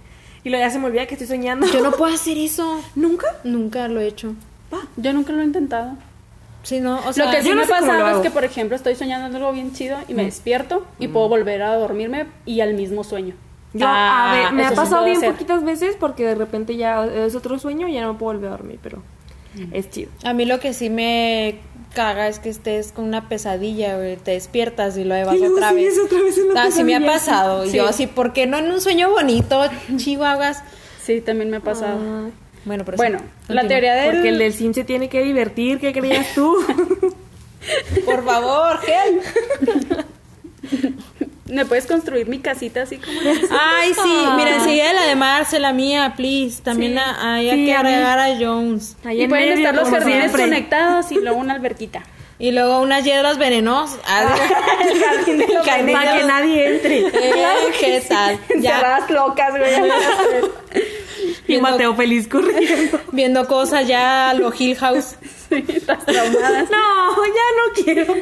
Y 0.45 0.51
luego 0.51 0.65
ya 0.65 0.71
se 0.71 0.79
me 0.79 0.87
olvida 0.87 1.07
que 1.07 1.15
estoy 1.15 1.27
soñando. 1.27 1.67
Yo 1.73 1.83
no 1.83 1.91
puedo 1.97 2.15
hacer 2.15 2.37
eso. 2.39 2.81
¿Nunca? 2.95 3.27
Nunca 3.45 3.89
lo 3.89 4.01
he 4.01 4.07
hecho. 4.07 4.35
Yo 4.97 5.13
nunca 5.13 5.33
lo 5.33 5.41
he 5.41 5.45
intentado. 5.45 5.93
Sí, 6.63 6.81
no, 6.81 6.99
o 7.07 7.13
sea, 7.13 7.27
lo 7.27 7.31
que 7.33 7.43
sí 7.43 7.51
no 7.51 7.57
me 7.57 7.67
pasado 7.67 8.09
es 8.17 8.23
que, 8.23 8.31
por 8.31 8.43
ejemplo, 8.45 8.75
estoy 8.75 8.95
soñando 8.95 9.37
algo 9.37 9.53
bien 9.53 9.73
chido 9.75 9.99
y 10.09 10.15
me 10.15 10.25
despierto 10.25 10.87
y 10.99 11.09
puedo 11.09 11.29
volver 11.29 11.63
a 11.63 11.75
dormirme 11.77 12.27
y 12.47 12.61
al 12.61 12.73
mismo 12.75 13.05
sueño. 13.05 13.35
Yo, 13.75 13.87
Ah, 13.89 14.31
a 14.31 14.35
ver, 14.35 14.53
me 14.55 14.65
ha 14.65 14.71
pasado 14.73 15.05
bien 15.05 15.19
hacer. 15.19 15.33
poquitas 15.33 15.63
veces 15.65 15.97
porque 16.01 16.25
de 16.25 16.35
repente 16.37 16.77
ya 16.77 17.05
es 17.05 17.35
otro 17.35 17.59
sueño 17.59 17.87
y 17.89 17.95
ya 17.95 18.03
no 18.03 18.15
me 18.15 18.19
puedo 18.19 18.33
volver 18.39 18.49
a 18.49 18.57
dormir, 18.57 18.79
pero... 18.83 19.03
Es 19.73 19.91
chido. 19.91 20.11
A 20.25 20.33
mí 20.33 20.47
lo 20.47 20.59
que 20.59 20.73
sí 20.73 20.91
me 20.91 21.59
caga 21.95 22.29
es 22.29 22.39
que 22.39 22.51
estés 22.51 22.93
con 22.93 23.07
una 23.07 23.29
pesadilla, 23.29 23.97
güey, 23.97 24.17
te 24.17 24.33
despiertas 24.33 24.99
y 24.99 25.05
lo 25.05 25.15
vas 25.25 25.37
otra 25.41 25.73
vez. 25.73 25.95
otra 25.99 26.21
vez 26.21 26.37
en 26.37 26.53
la 26.53 26.63
Así 26.65 26.85
me 26.85 26.95
ha 26.95 27.01
pasado. 27.01 27.65
Y. 27.65 27.73
Yo 27.73 27.87
así, 27.87 28.07
¿por 28.07 28.33
qué 28.33 28.47
no 28.47 28.59
en 28.59 28.71
un 28.71 28.81
sueño 28.81 29.11
bonito, 29.11 29.63
chihuahuas? 29.97 30.63
Sí, 31.03 31.21
también 31.21 31.51
me 31.51 31.59
ha 31.59 31.61
pasado. 31.61 32.31
Bueno, 32.65 32.85
pero 32.85 32.97
bueno, 32.97 33.19
sí, 33.19 33.53
la 33.53 33.67
teoría 33.67 33.95
del... 33.95 34.13
Porque 34.13 34.29
el 34.31 34.39
del 34.39 34.53
sim 34.55 34.73
se 34.73 34.85
tiene 34.85 35.09
que 35.09 35.23
divertir, 35.23 35.79
¿qué 35.79 35.93
creías 35.93 36.35
tú? 36.35 36.57
Por 38.05 38.25
favor, 38.25 38.79
gel. 38.81 39.21
¿Me 41.47 41.67
puedes 41.67 41.87
construir 41.87 42.27
mi 42.27 42.39
casita 42.39 42.83
así 42.83 42.97
como 42.97 43.21
Ay, 43.51 43.93
sí, 43.95 44.17
mira, 44.37 44.57
enseguida 44.57 44.93
la 44.95 45.05
de 45.07 45.15
Marce, 45.17 45.59
la 45.59 45.73
mía, 45.73 46.15
please. 46.17 46.63
También 46.63 46.95
Sí. 46.95 46.99
hay 47.21 47.51
Sí, 47.51 47.67
que 47.67 47.75
agregar 47.75 48.19
a 48.19 48.29
Jones. 48.39 48.97
Ahí 49.05 49.21
Y 49.21 49.23
en 49.25 49.29
pueden 49.29 49.49
medio, 49.51 49.57
estar 49.69 49.75
los 49.75 49.91
jardines 49.91 50.21
siempre. 50.23 50.43
conectados 50.45 51.13
y 51.13 51.17
luego 51.17 51.39
una 51.39 51.55
alberquita. 51.55 52.03
Y 52.37 52.51
luego 52.51 52.81
unas 52.81 53.05
hiedras 53.05 53.39
venenosas. 53.39 54.01
Ah, 54.09 54.35
El 54.91 55.01
jardín 55.05 55.39
de 55.39 55.47
los 55.55 55.65
Jardín 55.65 55.87
de 55.87 55.93
Para 55.93 56.19
que 56.19 56.25
nadie 56.25 56.75
entre. 56.75 56.99
eh, 57.07 57.33
¿Qué 57.79 58.05
tal? 58.09 58.39
Ya 58.61 58.75
Encerradas 58.75 59.11
locas, 59.11 59.51
güey. 59.57 60.83
Y 61.47 61.59
Mateo 61.59 61.95
feliz 61.95 62.27
corriendo. 62.27 63.01
viendo 63.13 63.47
cosas 63.47 63.87
ya 63.87 64.35
lo 64.37 64.53
Hill 64.53 64.77
House. 64.79 65.15
Sí, 65.49 65.65
estás 65.69 66.05
traumadas. 66.05 66.69
No, 66.71 67.17
ya 67.25 67.47
no 67.57 67.85
quiero. 67.85 68.15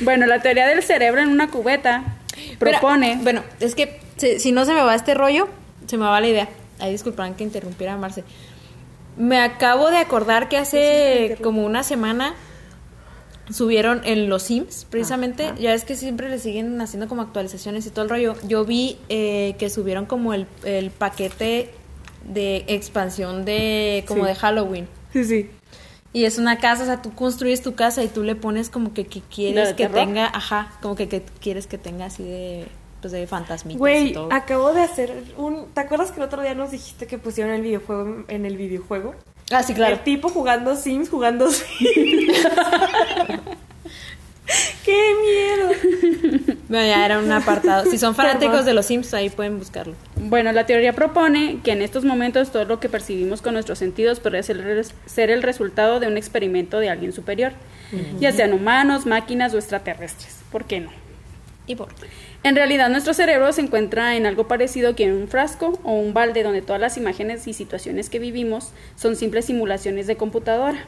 Bueno, 0.00 0.26
la 0.26 0.40
teoría 0.42 0.66
del 0.66 0.82
cerebro 0.82 1.20
en 1.20 1.28
una 1.28 1.50
cubeta 1.50 2.16
propone... 2.58 3.10
Pero, 3.12 3.22
bueno, 3.22 3.42
es 3.60 3.74
que 3.74 4.00
si, 4.16 4.38
si 4.38 4.52
no 4.52 4.64
se 4.64 4.74
me 4.74 4.80
va 4.82 4.94
este 4.94 5.14
rollo, 5.14 5.48
se 5.86 5.96
me 5.96 6.04
va 6.04 6.20
la 6.20 6.28
idea. 6.28 6.48
Ahí 6.78 6.92
disculparán 6.92 7.34
que 7.34 7.44
interrumpiera 7.44 7.94
a 7.94 7.96
Marce. 7.96 8.24
Me 9.16 9.40
acabo 9.40 9.90
de 9.90 9.96
acordar 9.96 10.48
que 10.48 10.56
hace 10.56 11.36
como 11.42 11.64
una 11.66 11.82
semana 11.82 12.34
subieron 13.50 14.02
en 14.04 14.28
los 14.28 14.42
Sims, 14.44 14.86
precisamente. 14.88 15.52
Ya 15.58 15.74
es 15.74 15.84
que 15.84 15.96
siempre 15.96 16.28
le 16.28 16.38
siguen 16.38 16.80
haciendo 16.80 17.08
como 17.08 17.22
actualizaciones 17.22 17.86
y 17.86 17.90
todo 17.90 18.04
el 18.04 18.10
rollo. 18.10 18.34
Yo 18.46 18.64
vi 18.64 18.98
eh, 19.08 19.56
que 19.58 19.70
subieron 19.70 20.06
como 20.06 20.34
el, 20.34 20.46
el 20.64 20.90
paquete 20.90 21.70
de 22.24 22.64
expansión 22.68 23.44
de 23.44 24.04
como 24.06 24.22
Sí. 24.24 24.28
de 24.28 24.34
Halloween. 24.34 24.88
Sí, 25.12 25.24
sí. 25.24 25.50
Y 26.12 26.24
es 26.24 26.38
una 26.38 26.58
casa, 26.58 26.82
o 26.84 26.86
sea, 26.86 27.02
tú 27.02 27.12
construyes 27.14 27.62
tu 27.62 27.74
casa 27.74 28.02
y 28.02 28.08
tú 28.08 28.22
le 28.22 28.34
pones 28.34 28.70
como 28.70 28.94
que, 28.94 29.06
que 29.06 29.20
¿La 29.20 29.26
quieres 29.28 29.68
que 29.74 29.84
terror? 29.88 29.94
tenga, 30.00 30.26
ajá, 30.26 30.72
como 30.80 30.96
que, 30.96 31.08
que 31.08 31.22
quieres 31.40 31.66
que 31.66 31.76
tenga 31.78 32.06
así 32.06 32.22
de, 32.24 32.66
pues 33.02 33.12
de 33.12 33.26
fantasmitas 33.26 33.76
y 33.76 33.78
Güey, 33.78 34.12
todo. 34.14 34.32
acabo 34.32 34.72
de 34.72 34.80
hacer 34.82 35.24
un... 35.36 35.66
¿Te 35.74 35.80
acuerdas 35.80 36.10
que 36.10 36.20
el 36.20 36.26
otro 36.26 36.40
día 36.42 36.54
nos 36.54 36.70
dijiste 36.70 37.06
que 37.06 37.18
pusieron 37.18 37.52
el 37.52 37.60
videojuego 37.62 38.24
en 38.28 38.46
el 38.46 38.56
videojuego? 38.56 39.14
Ah, 39.50 39.62
sí, 39.62 39.74
claro. 39.74 39.94
El 39.96 40.02
tipo 40.02 40.28
jugando 40.30 40.76
Sims, 40.76 41.08
jugando 41.10 41.50
Sims. 41.50 42.38
¡Qué 44.84 45.14
miedo! 45.22 46.57
Bueno, 46.68 46.86
ya 46.86 47.04
era 47.04 47.18
un 47.18 47.30
apartado. 47.32 47.90
Si 47.90 47.98
son 47.98 48.14
fanáticos 48.16 48.64
de 48.64 48.74
los 48.74 48.86
Sims, 48.86 49.14
ahí 49.14 49.30
pueden 49.30 49.58
buscarlo. 49.58 49.94
Bueno, 50.16 50.52
la 50.52 50.66
teoría 50.66 50.92
propone 50.92 51.60
que 51.64 51.72
en 51.72 51.82
estos 51.82 52.04
momentos 52.04 52.52
todo 52.52 52.64
lo 52.64 52.80
que 52.80 52.88
percibimos 52.88 53.40
con 53.40 53.54
nuestros 53.54 53.78
sentidos 53.78 54.20
puede 54.20 54.42
ser, 54.42 55.30
el 55.30 55.42
resultado 55.42 56.00
de 56.00 56.06
un 56.06 56.16
experimento 56.16 56.78
de 56.78 56.90
alguien 56.90 57.12
superior, 57.12 57.52
ya 58.20 58.32
sean 58.32 58.52
humanos, 58.52 59.06
máquinas 59.06 59.54
o 59.54 59.58
extraterrestres. 59.58 60.40
¿Por 60.52 60.64
qué 60.64 60.80
no? 60.80 60.90
Y 61.66 61.74
por 61.74 61.88
En 62.42 62.56
realidad 62.56 62.88
nuestro 62.88 63.12
cerebro 63.12 63.52
se 63.52 63.60
encuentra 63.60 64.16
en 64.16 64.24
algo 64.24 64.48
parecido 64.48 64.96
que 64.96 65.04
en 65.04 65.12
un 65.12 65.28
frasco 65.28 65.78
o 65.84 65.92
un 65.92 66.14
balde 66.14 66.42
donde 66.42 66.62
todas 66.62 66.80
las 66.80 66.96
imágenes 66.96 67.46
y 67.46 67.52
situaciones 67.52 68.08
que 68.08 68.18
vivimos 68.18 68.72
son 68.96 69.16
simples 69.16 69.44
simulaciones 69.44 70.06
de 70.06 70.16
computadora. 70.16 70.86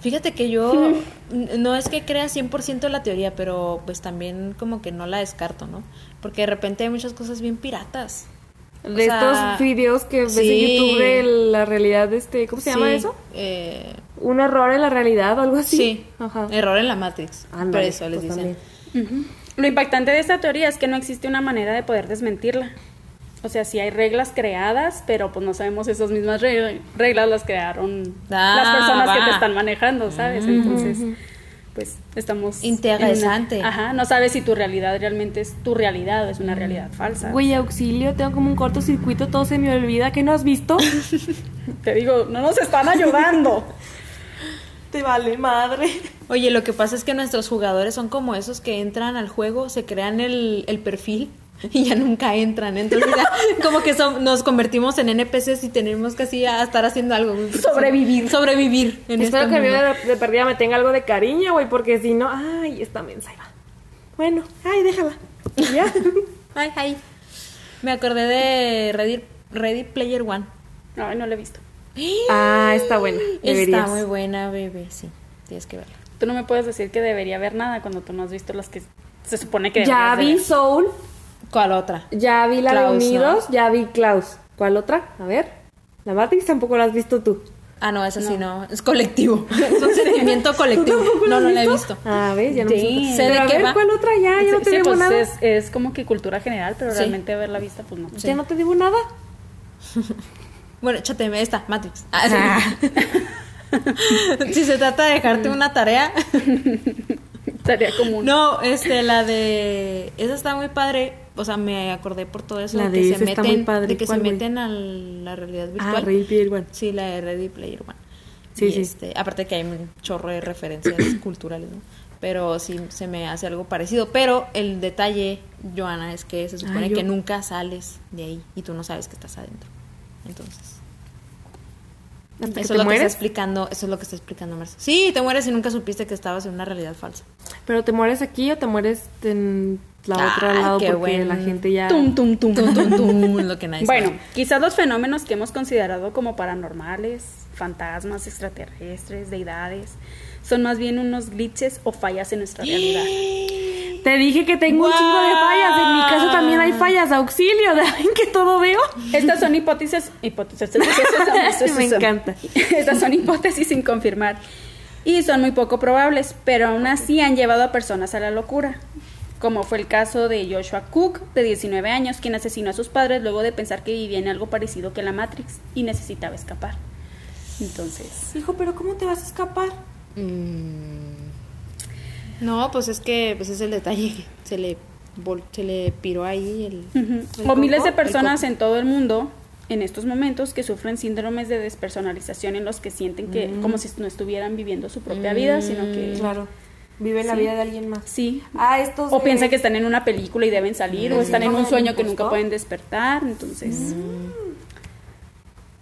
Fíjate 0.00 0.32
que 0.32 0.48
yo 0.50 0.92
no 1.58 1.74
es 1.74 1.88
que 1.88 2.02
crea 2.04 2.26
100% 2.26 2.88
la 2.88 3.02
teoría, 3.02 3.34
pero 3.34 3.82
pues 3.84 4.00
también 4.00 4.54
como 4.58 4.80
que 4.82 4.92
no 4.92 5.06
la 5.06 5.18
descarto, 5.18 5.66
¿no? 5.66 5.82
Porque 6.20 6.42
de 6.42 6.46
repente 6.46 6.84
hay 6.84 6.90
muchas 6.90 7.12
cosas 7.12 7.40
bien 7.40 7.56
piratas. 7.56 8.26
O 8.84 8.90
De 8.90 9.06
sea, 9.06 9.32
estos 9.52 9.60
videos 9.60 10.04
que 10.04 10.22
ves 10.22 10.34
sí. 10.34 10.76
en 10.76 10.76
YouTube 10.86 10.98
de 11.00 11.22
la 11.50 11.64
realidad, 11.64 12.12
este, 12.12 12.46
¿cómo 12.46 12.62
se 12.62 12.70
llama 12.70 12.92
eso? 12.92 13.14
eh, 13.34 13.92
Un 14.20 14.40
error 14.40 14.72
en 14.72 14.80
la 14.82 14.88
realidad 14.88 15.36
o 15.38 15.42
algo 15.42 15.56
así. 15.56 15.76
sí, 15.76 16.06
Ajá. 16.20 16.46
error 16.52 16.78
en 16.78 16.86
la 16.86 16.94
Matrix. 16.94 17.46
por 17.50 17.60
Ándale, 17.60 17.88
eso 17.88 18.08
les 18.08 18.20
pues 18.24 18.36
dicen. 18.36 18.56
también. 18.92 19.26
Lo 19.56 19.66
impactante 19.66 20.12
de 20.12 20.20
esta 20.20 20.40
teoría 20.40 20.68
es 20.68 20.78
que 20.78 20.86
no 20.86 20.96
existe 20.96 21.26
una 21.26 21.40
manera 21.40 21.72
de 21.72 21.82
poder 21.82 22.06
desmentirla. 22.06 22.70
O 23.42 23.48
sea, 23.48 23.64
sí 23.64 23.78
hay 23.78 23.90
reglas 23.90 24.32
creadas, 24.34 25.04
pero 25.06 25.30
pues 25.32 25.46
no 25.46 25.54
sabemos 25.54 25.86
esas 25.88 26.10
mismas 26.10 26.40
re- 26.40 26.80
reglas 26.96 27.28
las 27.28 27.44
crearon 27.44 28.14
Ah, 28.30 28.54
las 28.56 28.76
personas 28.76 29.16
que 29.16 29.24
te 29.24 29.30
están 29.30 29.54
manejando, 29.54 30.10
¿sabes? 30.10 30.44
Entonces, 30.44 30.98
pues 31.74 31.96
estamos... 32.16 32.56
en 32.64 32.70
una- 32.70 32.74
Interesante. 32.74 33.62
ajá, 33.62 33.92
no 33.92 34.04
sabes 34.06 34.32
si 34.32 34.40
tu 34.40 34.56
realidad 34.56 34.98
realmente 34.98 35.40
es 35.40 35.54
tu 35.62 35.74
realidad 35.76 36.26
o 36.26 36.30
es 36.30 36.40
una 36.40 36.56
realidad 36.56 36.90
falsa. 36.90 37.30
Güey, 37.30 37.54
auxilio, 37.54 38.14
tengo 38.14 38.32
como 38.32 38.50
un 38.50 38.56
cortocircuito, 38.56 39.28
todo 39.28 39.44
se 39.44 39.58
me 39.58 39.72
olvida. 39.72 40.10
¿Qué 40.10 40.24
no 40.24 40.32
has 40.32 40.42
visto? 40.42 40.76
Te 41.84 41.94
digo, 41.94 42.26
no 42.28 42.40
nos 42.40 42.58
están 42.58 42.88
ayudando. 42.88 43.64
Te 44.90 45.02
vale 45.02 45.36
madre. 45.36 45.86
Oye, 46.28 46.50
lo 46.50 46.64
que 46.64 46.72
pasa 46.72 46.96
es 46.96 47.04
que 47.04 47.12
nuestros 47.14 47.46
jugadores 47.48 47.94
son 47.94 48.08
como 48.08 48.34
esos 48.34 48.60
que 48.60 48.80
entran 48.80 49.16
al 49.16 49.28
juego, 49.28 49.68
se 49.68 49.84
crean 49.84 50.18
el, 50.20 50.64
el 50.66 50.78
perfil 50.78 51.30
y 51.72 51.84
ya 51.84 51.94
nunca 51.94 52.34
entran. 52.34 52.76
Entonces 52.78 53.08
ya 53.16 53.28
como 53.62 53.82
que 53.82 53.94
son- 53.94 54.22
nos 54.24 54.42
convertimos 54.42 54.98
en 54.98 55.08
NPCs 55.08 55.64
y 55.64 55.68
tenemos 55.68 56.14
que 56.14 56.24
así 56.24 56.44
a 56.46 56.62
estar 56.62 56.84
haciendo 56.84 57.14
algo. 57.14 57.34
Sobrevivir. 57.60 58.28
Sobrevivir. 58.30 59.02
En 59.08 59.22
Espero 59.22 59.44
este 59.44 59.54
que 59.54 59.58
a 59.58 59.62
mí 59.62 59.68
mundo. 59.68 59.94
de, 60.02 60.08
de 60.08 60.16
perdida 60.16 60.44
me 60.44 60.54
tenga 60.54 60.76
algo 60.76 60.92
de 60.92 61.02
cariño, 61.02 61.52
güey, 61.54 61.68
porque 61.68 62.00
si 62.00 62.14
no, 62.14 62.28
ay, 62.30 62.80
esta 62.82 63.02
mensa 63.02 63.30
va. 63.38 63.48
Bueno, 64.16 64.42
ay, 64.64 64.82
déjala. 64.82 65.12
Ya. 65.72 65.92
Ay, 66.54 66.72
ay. 66.74 66.96
Me 67.82 67.92
acordé 67.92 68.22
de 68.26 68.92
Ready, 68.92 69.22
Ready 69.52 69.84
Player 69.84 70.22
One. 70.22 70.44
Ay, 70.96 71.16
no 71.16 71.26
lo 71.26 71.34
he 71.34 71.36
visto. 71.36 71.60
ah, 72.30 72.72
está 72.74 72.98
buena. 72.98 73.18
Está 73.20 73.46
Deberías. 73.52 73.88
muy 73.88 74.02
buena, 74.02 74.50
bebé. 74.50 74.86
Sí, 74.90 75.08
tienes 75.46 75.66
que 75.66 75.76
verla. 75.76 75.94
Tú 76.18 76.26
no 76.26 76.34
me 76.34 76.42
puedes 76.42 76.66
decir 76.66 76.90
que 76.90 77.00
debería 77.00 77.38
ver 77.38 77.54
nada 77.54 77.80
cuando 77.80 78.00
tú 78.00 78.12
no 78.12 78.24
has 78.24 78.32
visto 78.32 78.52
las 78.54 78.68
que 78.68 78.82
se 79.24 79.36
supone 79.38 79.72
que 79.72 79.84
Ya 79.84 80.16
vi 80.16 80.32
ver. 80.34 80.40
Soul, 80.42 80.88
¿Cuál 81.50 81.72
otra? 81.72 82.06
ya 82.10 82.46
vi 82.46 82.60
la 82.60 82.70
Klaus, 82.72 82.90
de 82.90 82.96
Unidos, 83.08 83.44
¿no? 83.48 83.54
ya 83.54 83.70
vi 83.70 83.84
Klaus. 83.86 84.36
¿Cuál 84.56 84.76
otra? 84.76 85.08
A 85.18 85.24
ver. 85.24 85.50
La 86.04 86.14
Matrix 86.14 86.46
tampoco 86.46 86.76
la 86.76 86.84
has 86.84 86.92
visto 86.92 87.20
tú. 87.22 87.42
Ah, 87.80 87.92
no, 87.92 88.04
esa 88.04 88.20
sí 88.20 88.36
no. 88.36 88.64
Es 88.64 88.82
colectivo. 88.82 89.46
Es 89.50 89.82
un 89.82 89.94
sentimiento 89.94 90.52
colectivo. 90.56 91.00
No, 91.28 91.40
no 91.40 91.48
la 91.50 91.62
he 91.64 91.68
visto. 91.68 91.96
Ah, 92.04 92.32
¿ves? 92.34 92.56
Ya 92.56 92.64
no 92.64 92.70
Sí. 92.70 93.12
sé. 93.16 93.22
De 93.24 93.38
a 93.38 93.46
qué 93.46 93.56
ver, 93.58 93.66
va. 93.66 93.72
¿cuál 93.72 93.90
otra? 93.90 94.10
Ya, 94.20 94.42
ya 94.42 94.50
no 94.52 94.58
te 94.58 94.70
Sí, 94.70 94.76
digo 94.76 94.84
pues 94.86 94.98
nada. 94.98 95.16
es, 95.20 95.30
es 95.40 95.70
como 95.70 95.92
que 95.92 96.04
cultura 96.04 96.40
general, 96.40 96.74
pero 96.78 96.90
Sí. 96.92 96.98
realmente 96.98 97.36
verla 97.36 97.58
vista, 97.60 97.84
pues 97.88 98.00
no. 98.00 98.08
Ya 98.16 98.34
no 98.34 98.44
te 98.44 98.54
digo 98.56 98.74
nada. 98.74 98.96
Bueno, 100.80 101.00
échate 101.00 101.28
esta, 101.42 101.64
Matrix. 101.66 102.04
Ah, 102.12 102.60
si 104.52 104.64
se 104.64 104.78
trata 104.78 105.04
de 105.06 105.14
dejarte 105.14 105.48
una 105.50 105.72
tarea. 105.72 106.12
Estaría 107.46 107.90
común. 107.96 108.24
No, 108.24 108.60
este, 108.62 109.02
la 109.02 109.24
de. 109.24 110.12
Esa 110.18 110.34
está 110.34 110.54
muy 110.56 110.68
padre. 110.68 111.14
O 111.38 111.44
sea, 111.44 111.56
me 111.56 111.92
acordé 111.92 112.26
por 112.26 112.42
todo 112.42 112.60
eso. 112.60 112.76
La 112.78 112.90
de 112.90 113.00
que 113.00 113.14
se 113.18 113.24
meten. 113.24 113.64
De 113.86 113.96
que 113.96 114.06
se 114.06 114.18
meten 114.18 114.58
a 114.58 114.68
la 114.68 115.36
realidad 115.36 115.68
virtual. 115.68 115.96
Ah, 115.96 116.00
Ready 116.00 116.24
Player 116.24 116.52
One. 116.52 116.66
Sí, 116.72 116.92
la 116.92 117.04
de 117.06 117.20
Ready 117.20 117.48
Player 117.48 117.82
One. 117.82 117.96
Sí, 118.54 118.66
Y, 118.66 118.72
sí. 118.72 118.80
Este, 118.80 119.12
aparte 119.16 119.46
que 119.46 119.54
hay 119.54 119.62
un 119.62 119.90
chorro 120.02 120.28
de 120.30 120.40
referencias 120.40 120.96
culturales, 121.22 121.70
¿no? 121.70 121.78
Pero 122.20 122.58
sí 122.58 122.80
se 122.88 123.06
me 123.06 123.28
hace 123.28 123.46
algo 123.46 123.64
parecido. 123.64 124.08
Pero 124.08 124.48
el 124.52 124.80
detalle, 124.80 125.38
Joana, 125.76 126.12
es 126.12 126.24
que 126.24 126.48
se 126.48 126.58
supone 126.58 126.86
Ah, 126.86 126.88
yo- 126.88 126.96
que 126.96 127.04
nunca 127.04 127.42
sales 127.42 128.00
de 128.10 128.24
ahí 128.24 128.42
y 128.56 128.62
tú 128.62 128.74
no 128.74 128.82
sabes 128.82 129.06
que 129.06 129.14
estás 129.14 129.38
adentro. 129.38 129.70
Entonces. 130.26 130.77
Hasta 132.40 132.54
que 132.54 132.60
Eso 132.60 132.74
te 132.74 132.80
es 132.80 132.84
lo 132.84 132.88
que 132.88 132.94
está 132.96 133.06
explicando, 133.06 133.68
eso 133.70 133.86
es 133.86 133.90
lo 133.90 133.96
que 133.98 134.02
está 134.04 134.16
explicando 134.16 134.56
Marcia. 134.56 134.76
Sí, 134.78 135.10
te 135.12 135.22
mueres 135.22 135.46
y 135.46 135.50
nunca 135.50 135.70
supiste 135.70 136.06
que 136.06 136.14
estabas 136.14 136.46
en 136.46 136.54
una 136.54 136.64
realidad 136.64 136.94
falsa. 136.94 137.24
Pero 137.66 137.82
te 137.84 137.92
mueres 137.92 138.22
aquí 138.22 138.50
o 138.52 138.58
te 138.58 138.66
mueres 138.66 139.02
en 139.24 139.80
la 140.06 140.16
Ay, 140.16 140.30
otra 140.36 140.54
lado 140.54 140.78
qué 140.78 140.86
porque 140.92 140.98
buen- 140.98 141.28
la 141.28 141.36
gente 141.36 141.72
ya. 141.72 141.88
Tum, 141.88 142.14
tum, 142.14 142.36
tum. 142.36 142.54
Tum, 142.54 142.72
tum, 142.74 142.96
tum, 142.96 143.36
lo 143.42 143.58
que 143.58 143.66
nadie 143.68 143.86
Bueno, 143.86 144.06
sabe. 144.08 144.20
quizás 144.34 144.60
los 144.60 144.74
fenómenos 144.74 145.22
que 145.24 145.34
hemos 145.34 145.50
considerado 145.52 146.12
como 146.12 146.36
paranormales, 146.36 147.24
fantasmas, 147.54 148.26
extraterrestres, 148.28 149.30
deidades, 149.30 149.90
son 150.42 150.62
más 150.62 150.78
bien 150.78 150.98
unos 150.98 151.30
glitches 151.30 151.80
o 151.84 151.90
fallas 151.92 152.32
en 152.32 152.38
nuestra 152.38 152.64
realidad. 152.64 153.04
Te 154.04 154.16
dije 154.16 154.44
que 154.44 154.56
tengo 154.56 154.86
un 154.86 154.92
chingo 154.92 155.22
de 155.22 155.32
fallas. 155.32 155.80
En 155.86 155.94
mi 155.94 156.00
caso 156.02 156.30
también 156.30 156.60
hay 156.60 156.72
fallas. 156.72 157.12
Auxilio, 157.12 157.74
¿de 157.74 157.82
en 157.82 158.14
que 158.14 158.26
todo 158.26 158.58
veo? 158.58 158.80
Estas 159.12 159.40
son 159.40 159.54
hipótesis, 159.54 160.10
hipótesis, 160.22 160.70
Me 161.76 161.84
encanta. 161.84 162.34
Estas 162.54 163.00
son 163.00 163.12
hipótesis 163.12 163.68
sin 163.68 163.82
confirmar 163.82 164.36
y 165.04 165.22
son 165.22 165.40
muy 165.40 165.52
poco 165.52 165.78
probables, 165.78 166.34
pero 166.44 166.68
aún 166.68 166.86
así 166.86 167.20
han 167.20 167.34
llevado 167.34 167.62
a 167.62 167.72
personas 167.72 168.14
a 168.14 168.20
la 168.20 168.30
locura, 168.30 168.78
como 169.38 169.62
fue 169.62 169.78
el 169.78 169.86
caso 169.86 170.28
de 170.28 170.46
Joshua 170.52 170.82
Cook, 170.90 171.20
de 171.34 171.44
19 171.44 171.88
años, 171.88 172.18
quien 172.18 172.34
asesinó 172.34 172.68
a 172.68 172.72
sus 172.74 172.88
padres 172.88 173.22
luego 173.22 173.42
de 173.42 173.52
pensar 173.52 173.84
que 173.84 173.92
vivía 173.92 174.18
en 174.18 174.28
algo 174.28 174.48
parecido 174.48 174.92
que 174.92 175.02
la 175.02 175.12
Matrix 175.12 175.60
y 175.74 175.82
necesitaba 175.82 176.34
escapar. 176.34 176.74
Entonces. 177.60 178.34
Hijo, 178.34 178.54
pero 178.54 178.74
¿cómo 178.74 178.94
te 178.94 179.06
vas 179.06 179.22
a 179.22 179.26
escapar? 179.26 179.70
Mm. 180.14 181.27
No, 182.40 182.70
pues 182.70 182.88
es 182.88 183.00
que 183.00 183.34
pues 183.36 183.48
es 183.48 183.60
el 183.60 183.70
detalle. 183.70 184.14
Se 184.44 184.56
le, 184.56 184.76
se 185.52 185.64
le 185.64 185.92
piró 186.00 186.24
ahí 186.24 186.66
el. 186.94 187.46
o 187.46 187.56
miles 187.56 187.84
de 187.84 187.92
personas 187.92 188.42
en 188.44 188.56
todo 188.56 188.78
el 188.78 188.84
mundo 188.84 189.30
en 189.68 189.82
estos 189.82 190.06
momentos 190.06 190.54
que 190.54 190.62
sufren 190.62 190.96
síndromes 190.96 191.48
de 191.48 191.58
despersonalización 191.58 192.56
en 192.56 192.64
los 192.64 192.80
que 192.80 192.90
sienten 192.90 193.30
que 193.30 193.48
mm. 193.48 193.60
como 193.60 193.76
si 193.76 193.88
no 193.98 194.06
estuvieran 194.06 194.56
viviendo 194.56 194.88
su 194.88 195.00
propia 195.00 195.34
vida, 195.34 195.60
sino 195.60 195.84
que 195.92 196.14
mm. 196.14 196.20
claro 196.20 196.48
viven 196.98 197.26
la 197.26 197.34
vida 197.34 197.54
de 197.54 197.62
alguien 197.62 197.88
más. 197.88 198.00
Sí. 198.06 198.42
Ah, 198.56 198.80
estos 198.80 199.12
o 199.12 199.22
piensan 199.22 199.50
que 199.50 199.56
están 199.56 199.76
en 199.76 199.84
una 199.84 200.04
película 200.04 200.46
y 200.46 200.50
deben 200.50 200.74
salir 200.74 201.12
o 201.12 201.20
están 201.20 201.42
en 201.42 201.54
un 201.54 201.66
sueño 201.66 201.94
que 201.94 202.04
nunca 202.04 202.28
pueden 202.28 202.50
despertar, 202.50 203.22
entonces 203.22 203.94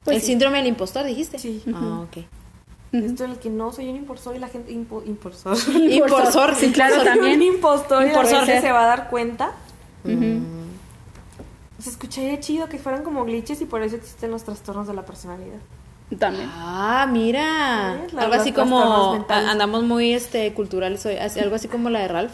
pues 0.04 0.18
el 0.18 0.22
síndrome 0.22 0.58
del 0.58 0.68
impostor 0.68 1.04
dijiste. 1.04 1.38
Sí. 1.38 1.62
Ah, 1.74 2.04
ok. 2.08 2.24
Esto 3.04 3.24
es 3.24 3.30
el 3.30 3.38
que 3.38 3.50
no 3.50 3.72
soy 3.72 3.88
un 3.88 3.96
impostor 3.96 4.36
y 4.36 4.38
la 4.38 4.48
gente 4.48 4.72
impo, 4.72 5.02
impostor. 5.04 5.56
impostor, 5.74 6.54
sí, 6.54 6.72
claro, 6.72 6.96
también. 7.04 7.36
Un 7.36 7.42
impostor, 7.42 8.06
impostor 8.06 8.44
y 8.44 8.60
se 8.60 8.72
va 8.72 8.84
a 8.84 8.86
dar 8.86 9.10
cuenta. 9.10 9.52
Se 10.04 11.90
escucharía 11.90 12.40
chido 12.40 12.68
que 12.68 12.78
fueran 12.78 13.02
como 13.02 13.24
glitches 13.24 13.60
y 13.60 13.66
por 13.66 13.82
eso 13.82 13.96
existen 13.96 14.30
los 14.30 14.44
trastornos 14.44 14.86
de 14.86 14.94
la 14.94 15.04
personalidad. 15.04 15.58
También. 16.18 16.48
Ah, 16.52 17.06
mira. 17.10 18.04
algo 18.16 18.34
así 18.34 18.52
como 18.52 19.26
andamos 19.28 19.82
muy 19.82 20.12
este 20.12 20.52
culturales 20.54 21.04
hoy, 21.04 21.16
algo 21.16 21.56
así 21.56 21.68
como 21.68 21.90
la 21.90 22.00
de 22.00 22.08
Ralph. 22.08 22.32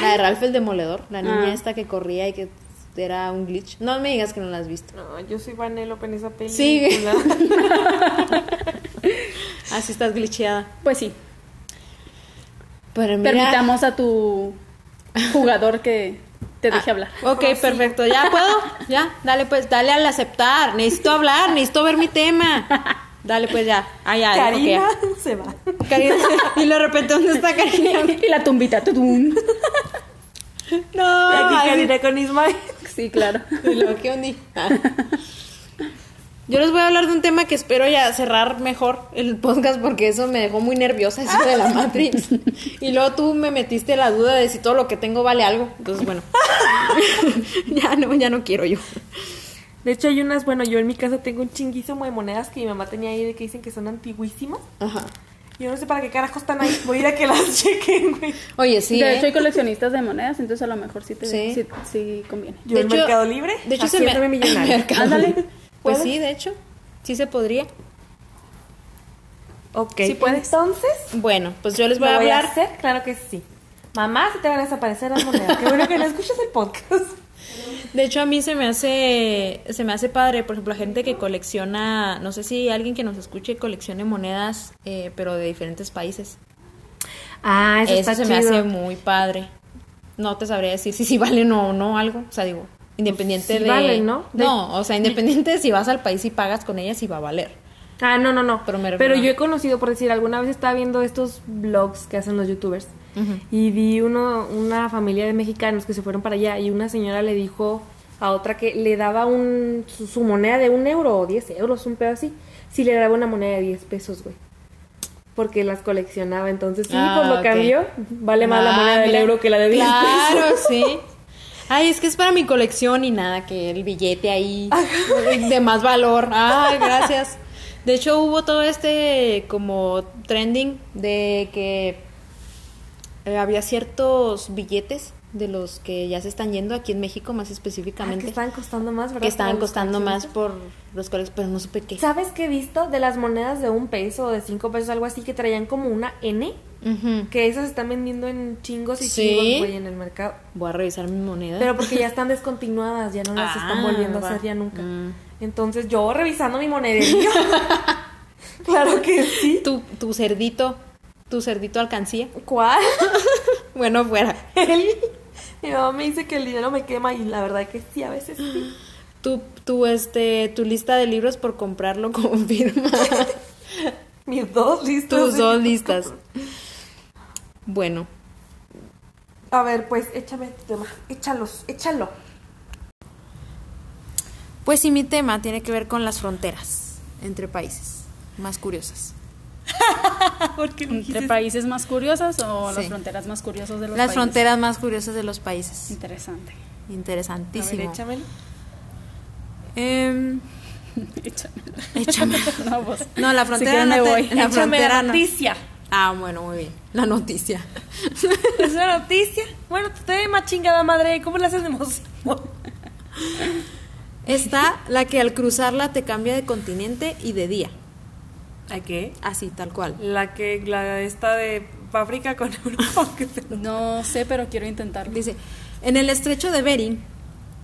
La 0.00 0.12
de 0.12 0.18
Ralph 0.18 0.42
el 0.42 0.52
demoledor, 0.52 1.02
la 1.10 1.20
niña 1.20 1.46
ah. 1.46 1.52
esta 1.52 1.74
que 1.74 1.86
corría 1.86 2.28
y 2.28 2.32
que 2.32 2.48
era 2.96 3.32
un 3.32 3.46
glitch. 3.46 3.78
No 3.80 3.98
me 3.98 4.12
digas 4.12 4.32
que 4.32 4.40
no 4.40 4.46
la 4.46 4.58
has 4.58 4.68
visto. 4.68 4.94
No, 4.94 5.20
yo 5.20 5.38
soy 5.38 5.54
Vanellope 5.54 6.06
en 6.06 6.14
esa 6.14 6.30
película. 6.30 6.56
Sí. 6.56 6.88
Así 9.72 9.92
estás 9.92 10.14
glitcheada. 10.14 10.66
Pues 10.82 10.98
sí. 10.98 11.12
Permitamos 12.94 13.82
a 13.82 13.96
tu 13.96 14.54
jugador 15.32 15.80
que 15.80 16.20
te 16.60 16.70
deje 16.70 16.90
ah, 16.90 16.92
hablar. 16.92 17.10
Ok, 17.24 17.44
perfecto. 17.60 18.06
¿Ya 18.06 18.28
puedo? 18.30 18.46
Ya, 18.88 19.14
dale 19.24 19.46
pues, 19.46 19.68
dale 19.68 19.92
al 19.92 20.06
aceptar. 20.06 20.74
Necesito 20.74 21.10
hablar, 21.10 21.50
necesito 21.50 21.82
ver 21.82 21.96
mi 21.96 22.08
tema. 22.08 22.66
Dale 23.24 23.48
pues 23.48 23.66
ya. 23.66 23.86
Ah, 24.04 24.16
ya, 24.16 24.34
Karina 24.34 24.88
se 25.18 25.34
va. 25.34 25.54
Karina, 25.88 26.14
y 26.56 26.66
de 26.66 26.78
repente, 26.78 27.14
¿dónde 27.14 27.32
está 27.32 27.56
Karina? 27.56 28.00
y 28.22 28.28
la 28.28 28.44
tumbita. 28.44 28.82
Tudum. 28.82 29.34
No. 30.92 31.32
Y 31.32 31.36
aquí 31.36 31.68
Karina 31.68 31.98
con 32.00 32.18
Ismael. 32.18 32.56
Sí, 32.94 33.10
claro. 33.10 33.40
Y 33.64 33.74
luego, 33.74 33.98
¿qué 34.00 34.10
onda? 34.12 34.28
Ah. 34.54 34.68
Yo 36.46 36.58
les 36.58 36.70
voy 36.70 36.80
a 36.80 36.88
hablar 36.88 37.06
de 37.06 37.12
un 37.12 37.22
tema 37.22 37.46
que 37.46 37.54
espero 37.54 37.88
ya 37.88 38.12
cerrar 38.12 38.60
mejor 38.60 38.98
el 39.14 39.36
podcast 39.36 39.80
porque 39.80 40.08
eso 40.08 40.26
me 40.26 40.40
dejó 40.40 40.60
muy 40.60 40.76
nerviosa, 40.76 41.22
eso 41.22 41.42
de 41.44 41.56
la 41.56 41.68
Matrix. 41.74 42.28
Y 42.80 42.92
luego 42.92 43.12
tú 43.12 43.34
me 43.34 43.50
metiste 43.50 43.96
la 43.96 44.10
duda 44.10 44.34
de 44.34 44.48
si 44.50 44.58
todo 44.58 44.74
lo 44.74 44.86
que 44.86 44.98
tengo 44.98 45.22
vale 45.22 45.42
algo. 45.42 45.70
Entonces, 45.78 46.04
bueno, 46.04 46.20
ya 47.68 47.96
no, 47.96 48.12
ya 48.14 48.28
no 48.28 48.44
quiero 48.44 48.66
yo. 48.66 48.78
De 49.84 49.92
hecho, 49.92 50.08
hay 50.08 50.20
unas, 50.20 50.44
bueno, 50.44 50.64
yo 50.64 50.78
en 50.78 50.86
mi 50.86 50.94
casa 50.94 51.18
tengo 51.18 51.42
un 51.42 51.50
chinguísimo 51.50 52.04
de 52.04 52.10
monedas 52.10 52.50
que 52.50 52.60
mi 52.60 52.66
mamá 52.66 52.86
tenía 52.86 53.10
ahí 53.10 53.24
de 53.24 53.34
que 53.34 53.44
dicen 53.44 53.62
que 53.62 53.70
son 53.70 53.88
antiguísimas. 53.88 54.60
Ajá. 54.80 55.06
Yo 55.58 55.70
no 55.70 55.76
sé 55.76 55.86
para 55.86 56.00
qué 56.00 56.10
carajos 56.10 56.38
están 56.42 56.60
ahí. 56.60 56.80
Voy 56.84 56.98
a 56.98 57.00
ir 57.00 57.06
a 57.06 57.14
que 57.14 57.26
las 57.26 57.62
chequen, 57.62 58.18
güey. 58.18 58.34
Oye, 58.56 58.80
sí. 58.80 58.98
De 58.98 59.12
¿eh? 59.12 59.16
hecho, 59.16 59.26
hay 59.26 59.32
coleccionistas 59.32 59.92
de 59.92 60.02
monedas, 60.02 60.40
entonces 60.40 60.62
a 60.62 60.66
lo 60.66 60.76
mejor 60.76 61.04
sí 61.04 61.14
te 61.14 61.26
sí. 61.26 61.66
Sí, 61.90 62.22
conviene. 62.28 62.56
Yo 62.64 62.78
en 62.78 62.88
Mercado 62.88 63.24
Libre. 63.24 63.54
De 63.66 63.76
hecho, 63.76 63.86
se 63.86 64.00
me. 64.00 64.28
millonario. 64.28 64.84
Ándale. 64.98 65.34
Pues 65.84 66.02
sí, 66.02 66.18
de 66.18 66.30
hecho, 66.30 66.52
sí 67.02 67.14
se 67.14 67.26
podría. 67.26 67.66
Ok, 69.74 69.96
¿Sí 69.98 70.14
puedes? 70.14 70.44
entonces. 70.46 70.90
Bueno, 71.12 71.52
pues 71.62 71.76
yo 71.76 71.86
les 71.86 71.98
voy 71.98 72.08
a 72.08 72.16
hablar. 72.16 72.46
hacer? 72.46 72.70
Claro 72.80 73.04
que 73.04 73.14
sí. 73.14 73.42
Mamá, 73.94 74.30
se 74.32 74.38
te 74.40 74.48
van 74.48 74.60
a 74.60 74.64
desaparecer 74.64 75.10
las 75.10 75.24
monedas. 75.24 75.58
Qué 75.58 75.66
bueno 75.66 75.86
que 75.86 75.98
no 75.98 76.04
escuchas 76.04 76.36
el 76.42 76.48
podcast. 76.48 77.04
De 77.92 78.02
hecho, 78.04 78.20
a 78.20 78.26
mí 78.26 78.42
se 78.42 78.54
me 78.54 78.66
hace 78.66 79.60
se 79.68 79.84
me 79.84 79.92
hace 79.92 80.08
padre, 80.08 80.42
por 80.42 80.54
ejemplo, 80.54 80.72
la 80.72 80.78
gente 80.78 81.04
que 81.04 81.16
colecciona, 81.16 82.18
no 82.18 82.32
sé 82.32 82.42
si 82.42 82.68
alguien 82.70 82.94
que 82.94 83.04
nos 83.04 83.16
escuche 83.16 83.56
coleccione 83.56 84.04
monedas, 84.04 84.72
eh, 84.84 85.12
pero 85.14 85.34
de 85.34 85.46
diferentes 85.46 85.90
países. 85.90 86.38
Ah, 87.42 87.82
eso, 87.84 87.92
eso 87.92 88.14
se 88.14 88.24
me 88.24 88.36
hace 88.36 88.62
muy 88.62 88.96
padre. 88.96 89.48
No 90.16 90.36
te 90.38 90.46
sabría 90.46 90.70
decir 90.70 90.94
si 90.94 91.04
sí, 91.04 91.18
valen 91.18 91.52
o 91.52 91.72
no 91.72 91.98
algo, 91.98 92.24
o 92.28 92.32
sea, 92.32 92.44
digo, 92.44 92.66
Independiente 92.96 93.58
de. 93.58 93.68
Valen, 93.68 94.06
¿no? 94.06 94.24
No, 94.32 94.74
o 94.74 94.84
sea, 94.84 94.96
independiente 94.96 95.52
de 95.52 95.58
si 95.58 95.70
vas 95.72 95.88
al 95.88 96.02
país 96.02 96.24
y 96.24 96.30
pagas 96.30 96.64
con 96.64 96.78
ella, 96.78 96.94
sí 96.94 97.06
va 97.06 97.16
a 97.16 97.20
valer. 97.20 97.64
Ah, 98.00 98.18
no, 98.18 98.32
no, 98.32 98.42
no. 98.42 98.62
Pero, 98.98 99.14
yo 99.14 99.30
he 99.30 99.36
conocido, 99.36 99.78
por 99.78 99.88
decir, 99.88 100.10
alguna 100.10 100.40
vez 100.40 100.50
estaba 100.50 100.74
viendo 100.74 101.02
estos 101.02 101.42
blogs 101.46 102.06
que 102.06 102.16
hacen 102.16 102.36
los 102.36 102.48
youtubers 102.48 102.88
y 103.52 103.70
vi 103.70 104.00
uno, 104.00 104.48
una 104.48 104.90
familia 104.90 105.24
de 105.24 105.32
mexicanos 105.32 105.86
que 105.86 105.94
se 105.94 106.02
fueron 106.02 106.20
para 106.20 106.34
allá 106.34 106.58
y 106.58 106.70
una 106.70 106.88
señora 106.88 107.22
le 107.22 107.32
dijo 107.32 107.80
a 108.18 108.32
otra 108.32 108.56
que 108.56 108.74
le 108.74 108.96
daba 108.96 109.24
un, 109.24 109.84
su, 109.86 110.22
moneda 110.24 110.58
de 110.58 110.68
un 110.68 110.86
euro 110.88 111.18
o 111.18 111.26
diez 111.26 111.48
euros, 111.50 111.86
un 111.86 111.94
pedo 111.94 112.10
así, 112.10 112.32
si 112.72 112.82
le 112.82 112.92
daba 112.94 113.14
una 113.14 113.28
moneda 113.28 113.56
de 113.56 113.62
diez 113.62 113.84
pesos, 113.84 114.24
güey. 114.24 114.34
Porque 115.36 115.62
las 115.62 115.80
coleccionaba, 115.80 116.50
entonces 116.50 116.88
sí, 116.88 116.96
ah, 116.96 117.20
por 117.20 117.36
lo 117.36 117.42
cambió, 117.42 117.84
vale 117.96 118.48
más 118.48 118.64
la 118.64 118.74
ah, 118.74 118.78
moneda 118.78 119.00
del 119.00 119.14
euro 119.14 119.38
que 119.38 119.50
la 119.50 119.58
de 119.58 119.68
diez 119.68 119.86
pesos. 119.86 120.32
Claro, 120.32 120.56
sí. 120.68 120.98
Ay, 121.68 121.88
es 121.88 122.00
que 122.00 122.06
es 122.06 122.16
para 122.16 122.32
mi 122.32 122.44
colección 122.44 123.04
y 123.04 123.10
nada, 123.10 123.46
que 123.46 123.70
el 123.70 123.84
billete 123.84 124.30
ahí 124.30 124.70
de 125.48 125.60
más 125.60 125.82
valor. 125.82 126.28
Ay, 126.32 126.78
gracias. 126.78 127.38
De 127.84 127.94
hecho, 127.94 128.20
hubo 128.20 128.44
todo 128.44 128.62
este 128.62 129.44
como 129.48 130.04
trending 130.26 130.80
de 130.94 131.50
que 131.52 131.98
eh, 133.26 133.38
había 133.38 133.62
ciertos 133.62 134.54
billetes 134.54 135.12
de 135.34 135.48
los 135.48 135.80
que 135.80 136.08
ya 136.08 136.20
se 136.20 136.28
están 136.28 136.52
yendo 136.52 136.74
aquí 136.76 136.92
en 136.92 137.00
México 137.00 137.32
más 137.32 137.50
específicamente. 137.50 138.20
Ah, 138.20 138.24
que 138.24 138.28
estaban 138.28 138.50
costando 138.52 138.92
más, 138.92 139.12
¿verdad? 139.12 139.22
Que 139.22 139.28
estaban 139.28 139.58
costando 139.58 140.00
más 140.00 140.26
por 140.26 140.54
los 140.94 141.10
cuales, 141.10 141.30
pero 141.30 141.48
no 141.48 141.58
supe 141.58 141.80
qué. 141.80 141.98
¿Sabes 141.98 142.28
qué 142.28 142.44
he 142.44 142.48
visto? 142.48 142.88
De 142.88 143.00
las 143.00 143.16
monedas 143.16 143.60
de 143.60 143.68
un 143.68 143.88
peso 143.88 144.26
o 144.26 144.30
de 144.30 144.40
cinco 144.40 144.70
pesos, 144.70 144.88
algo 144.90 145.04
así, 145.04 145.22
que 145.22 145.34
traían 145.34 145.66
como 145.66 145.88
una 145.88 146.14
N. 146.22 146.54
Que 147.30 147.48
esas 147.48 147.66
están 147.66 147.88
vendiendo 147.88 148.28
en 148.28 148.58
chingos 148.60 149.00
y 149.00 149.08
chingos, 149.08 149.58
güey, 149.60 149.74
en 149.74 149.86
el 149.86 149.96
mercado. 149.96 150.34
Voy 150.52 150.68
a 150.68 150.72
revisar 150.72 151.08
mi 151.08 151.18
moneda. 151.18 151.58
Pero 151.58 151.76
porque 151.76 151.96
ya 151.96 152.06
están 152.14 152.28
descontinuadas, 152.28 153.14
ya 153.14 153.22
no 153.22 153.34
las 153.34 153.56
están 153.56 153.78
ah, 153.78 153.82
volviendo 153.82 154.18
a 154.18 154.28
hacer 154.28 154.42
ya 154.42 154.54
nunca. 154.54 154.82
Mm. 154.82 155.14
Entonces 155.40 155.88
yo 155.88 156.12
revisando 156.12 156.58
mi 156.58 156.68
monedería. 156.68 157.30
claro 158.64 159.00
que 159.00 159.24
sí. 159.24 159.62
Tu, 159.64 159.80
tu 159.98 160.12
cerdito, 160.12 160.76
tu 161.30 161.40
cerdito 161.40 161.80
alcancía. 161.80 162.28
¿Cuál? 162.44 162.82
bueno, 163.74 164.04
fuera. 164.04 164.36
Mi 165.64 165.70
mamá 165.70 165.92
me 165.92 166.04
dice 166.04 166.26
que 166.26 166.36
el 166.36 166.44
dinero 166.44 166.70
me 166.70 166.84
quema 166.84 167.14
y 167.14 167.24
la 167.24 167.40
verdad 167.40 167.66
que 167.66 167.82
sí, 167.94 168.02
a 168.02 168.10
veces 168.10 168.36
sí. 168.36 168.76
Tu, 169.22 169.40
tu, 169.64 169.86
este, 169.86 170.52
tu 170.54 170.62
lista 170.62 170.96
de 170.96 171.06
libros 171.06 171.38
por 171.38 171.56
comprarlo 171.56 172.12
confirma. 172.12 172.90
Mis 174.26 174.52
dos 174.52 174.84
listas. 174.84 175.18
Tus 175.18 175.38
dos 175.38 175.62
listas. 175.62 176.12
Bueno. 177.64 178.06
A 179.50 179.62
ver, 179.62 179.88
pues 179.88 180.08
échame 180.12 180.48
tu 180.48 180.64
tema. 180.64 180.86
Échalos, 181.08 181.64
échalo. 181.66 182.10
Pues 184.66 184.80
sí, 184.80 184.90
mi 184.90 185.04
tema 185.04 185.40
tiene 185.40 185.62
que 185.62 185.72
ver 185.72 185.88
con 185.88 186.04
las 186.04 186.20
fronteras 186.20 186.98
entre 187.22 187.48
países 187.48 188.04
más 188.36 188.58
curiosas. 188.58 189.14
¿Entre 190.78 191.22
países 191.22 191.66
más 191.66 191.86
curiosas 191.86 192.38
o 192.40 192.72
las 192.72 192.86
fronteras 192.86 193.26
más 193.26 193.42
curiosas 193.42 193.80
de 193.80 193.88
los 193.88 193.96
las 193.96 194.06
países? 194.06 194.16
Las 194.16 194.24
fronteras 194.24 194.58
más 194.58 194.78
curiosas 194.78 195.14
de 195.14 195.22
los 195.22 195.40
países. 195.40 195.90
Interesante. 195.90 196.52
Interesantísimo. 196.88 197.82
A 197.82 197.84
ver, 197.84 197.92
échamelo. 197.92 198.24
Eh, 199.76 200.38
échamelo. 201.24 201.72
Échamelo. 201.94 202.44
no, 202.70 202.82
pues, 202.82 203.06
no, 203.16 203.32
la 203.32 203.44
frontera 203.44 203.86
no 203.86 204.04
voy. 204.04 204.28
La 204.28 204.48
frontera 204.50 205.02
la 205.02 205.02
noticia. 205.04 205.56
Ah, 205.90 206.14
bueno, 206.18 206.42
muy 206.42 206.58
bien. 206.58 206.72
La 206.92 207.06
noticia. 207.06 207.64
¿Es 208.58 208.72
una 208.72 208.98
noticia? 208.98 209.44
Bueno, 209.68 209.90
te 210.06 210.26
más 210.28 210.44
chingada 210.46 210.82
madre. 210.82 211.22
¿Cómo 211.22 211.38
la 211.38 211.46
haces 211.46 211.62
de 211.62 211.68
emoción? 211.68 212.04
Está 214.26 214.80
la 214.88 215.04
que 215.04 215.20
al 215.20 215.34
cruzarla 215.34 215.92
te 215.92 216.02
cambia 216.02 216.34
de 216.34 216.44
continente 216.44 217.16
y 217.22 217.32
de 217.32 217.46
día. 217.46 217.70
¿A 218.70 218.80
qué? 218.80 219.12
Así, 219.22 219.48
tal 219.48 219.72
cual. 219.72 219.96
La 220.00 220.34
que, 220.34 220.62
la 220.66 221.00
esta 221.00 221.36
de 221.36 221.66
África 221.92 222.36
con 222.36 222.50
Europa. 222.64 223.10
no 223.50 224.04
sé, 224.04 224.26
pero 224.26 224.46
quiero 224.48 224.66
intentarlo. 224.66 225.12
Dice, 225.12 225.36
en 225.82 225.96
el 225.96 226.10
estrecho 226.10 226.50
de 226.50 226.62
Bering, 226.62 226.98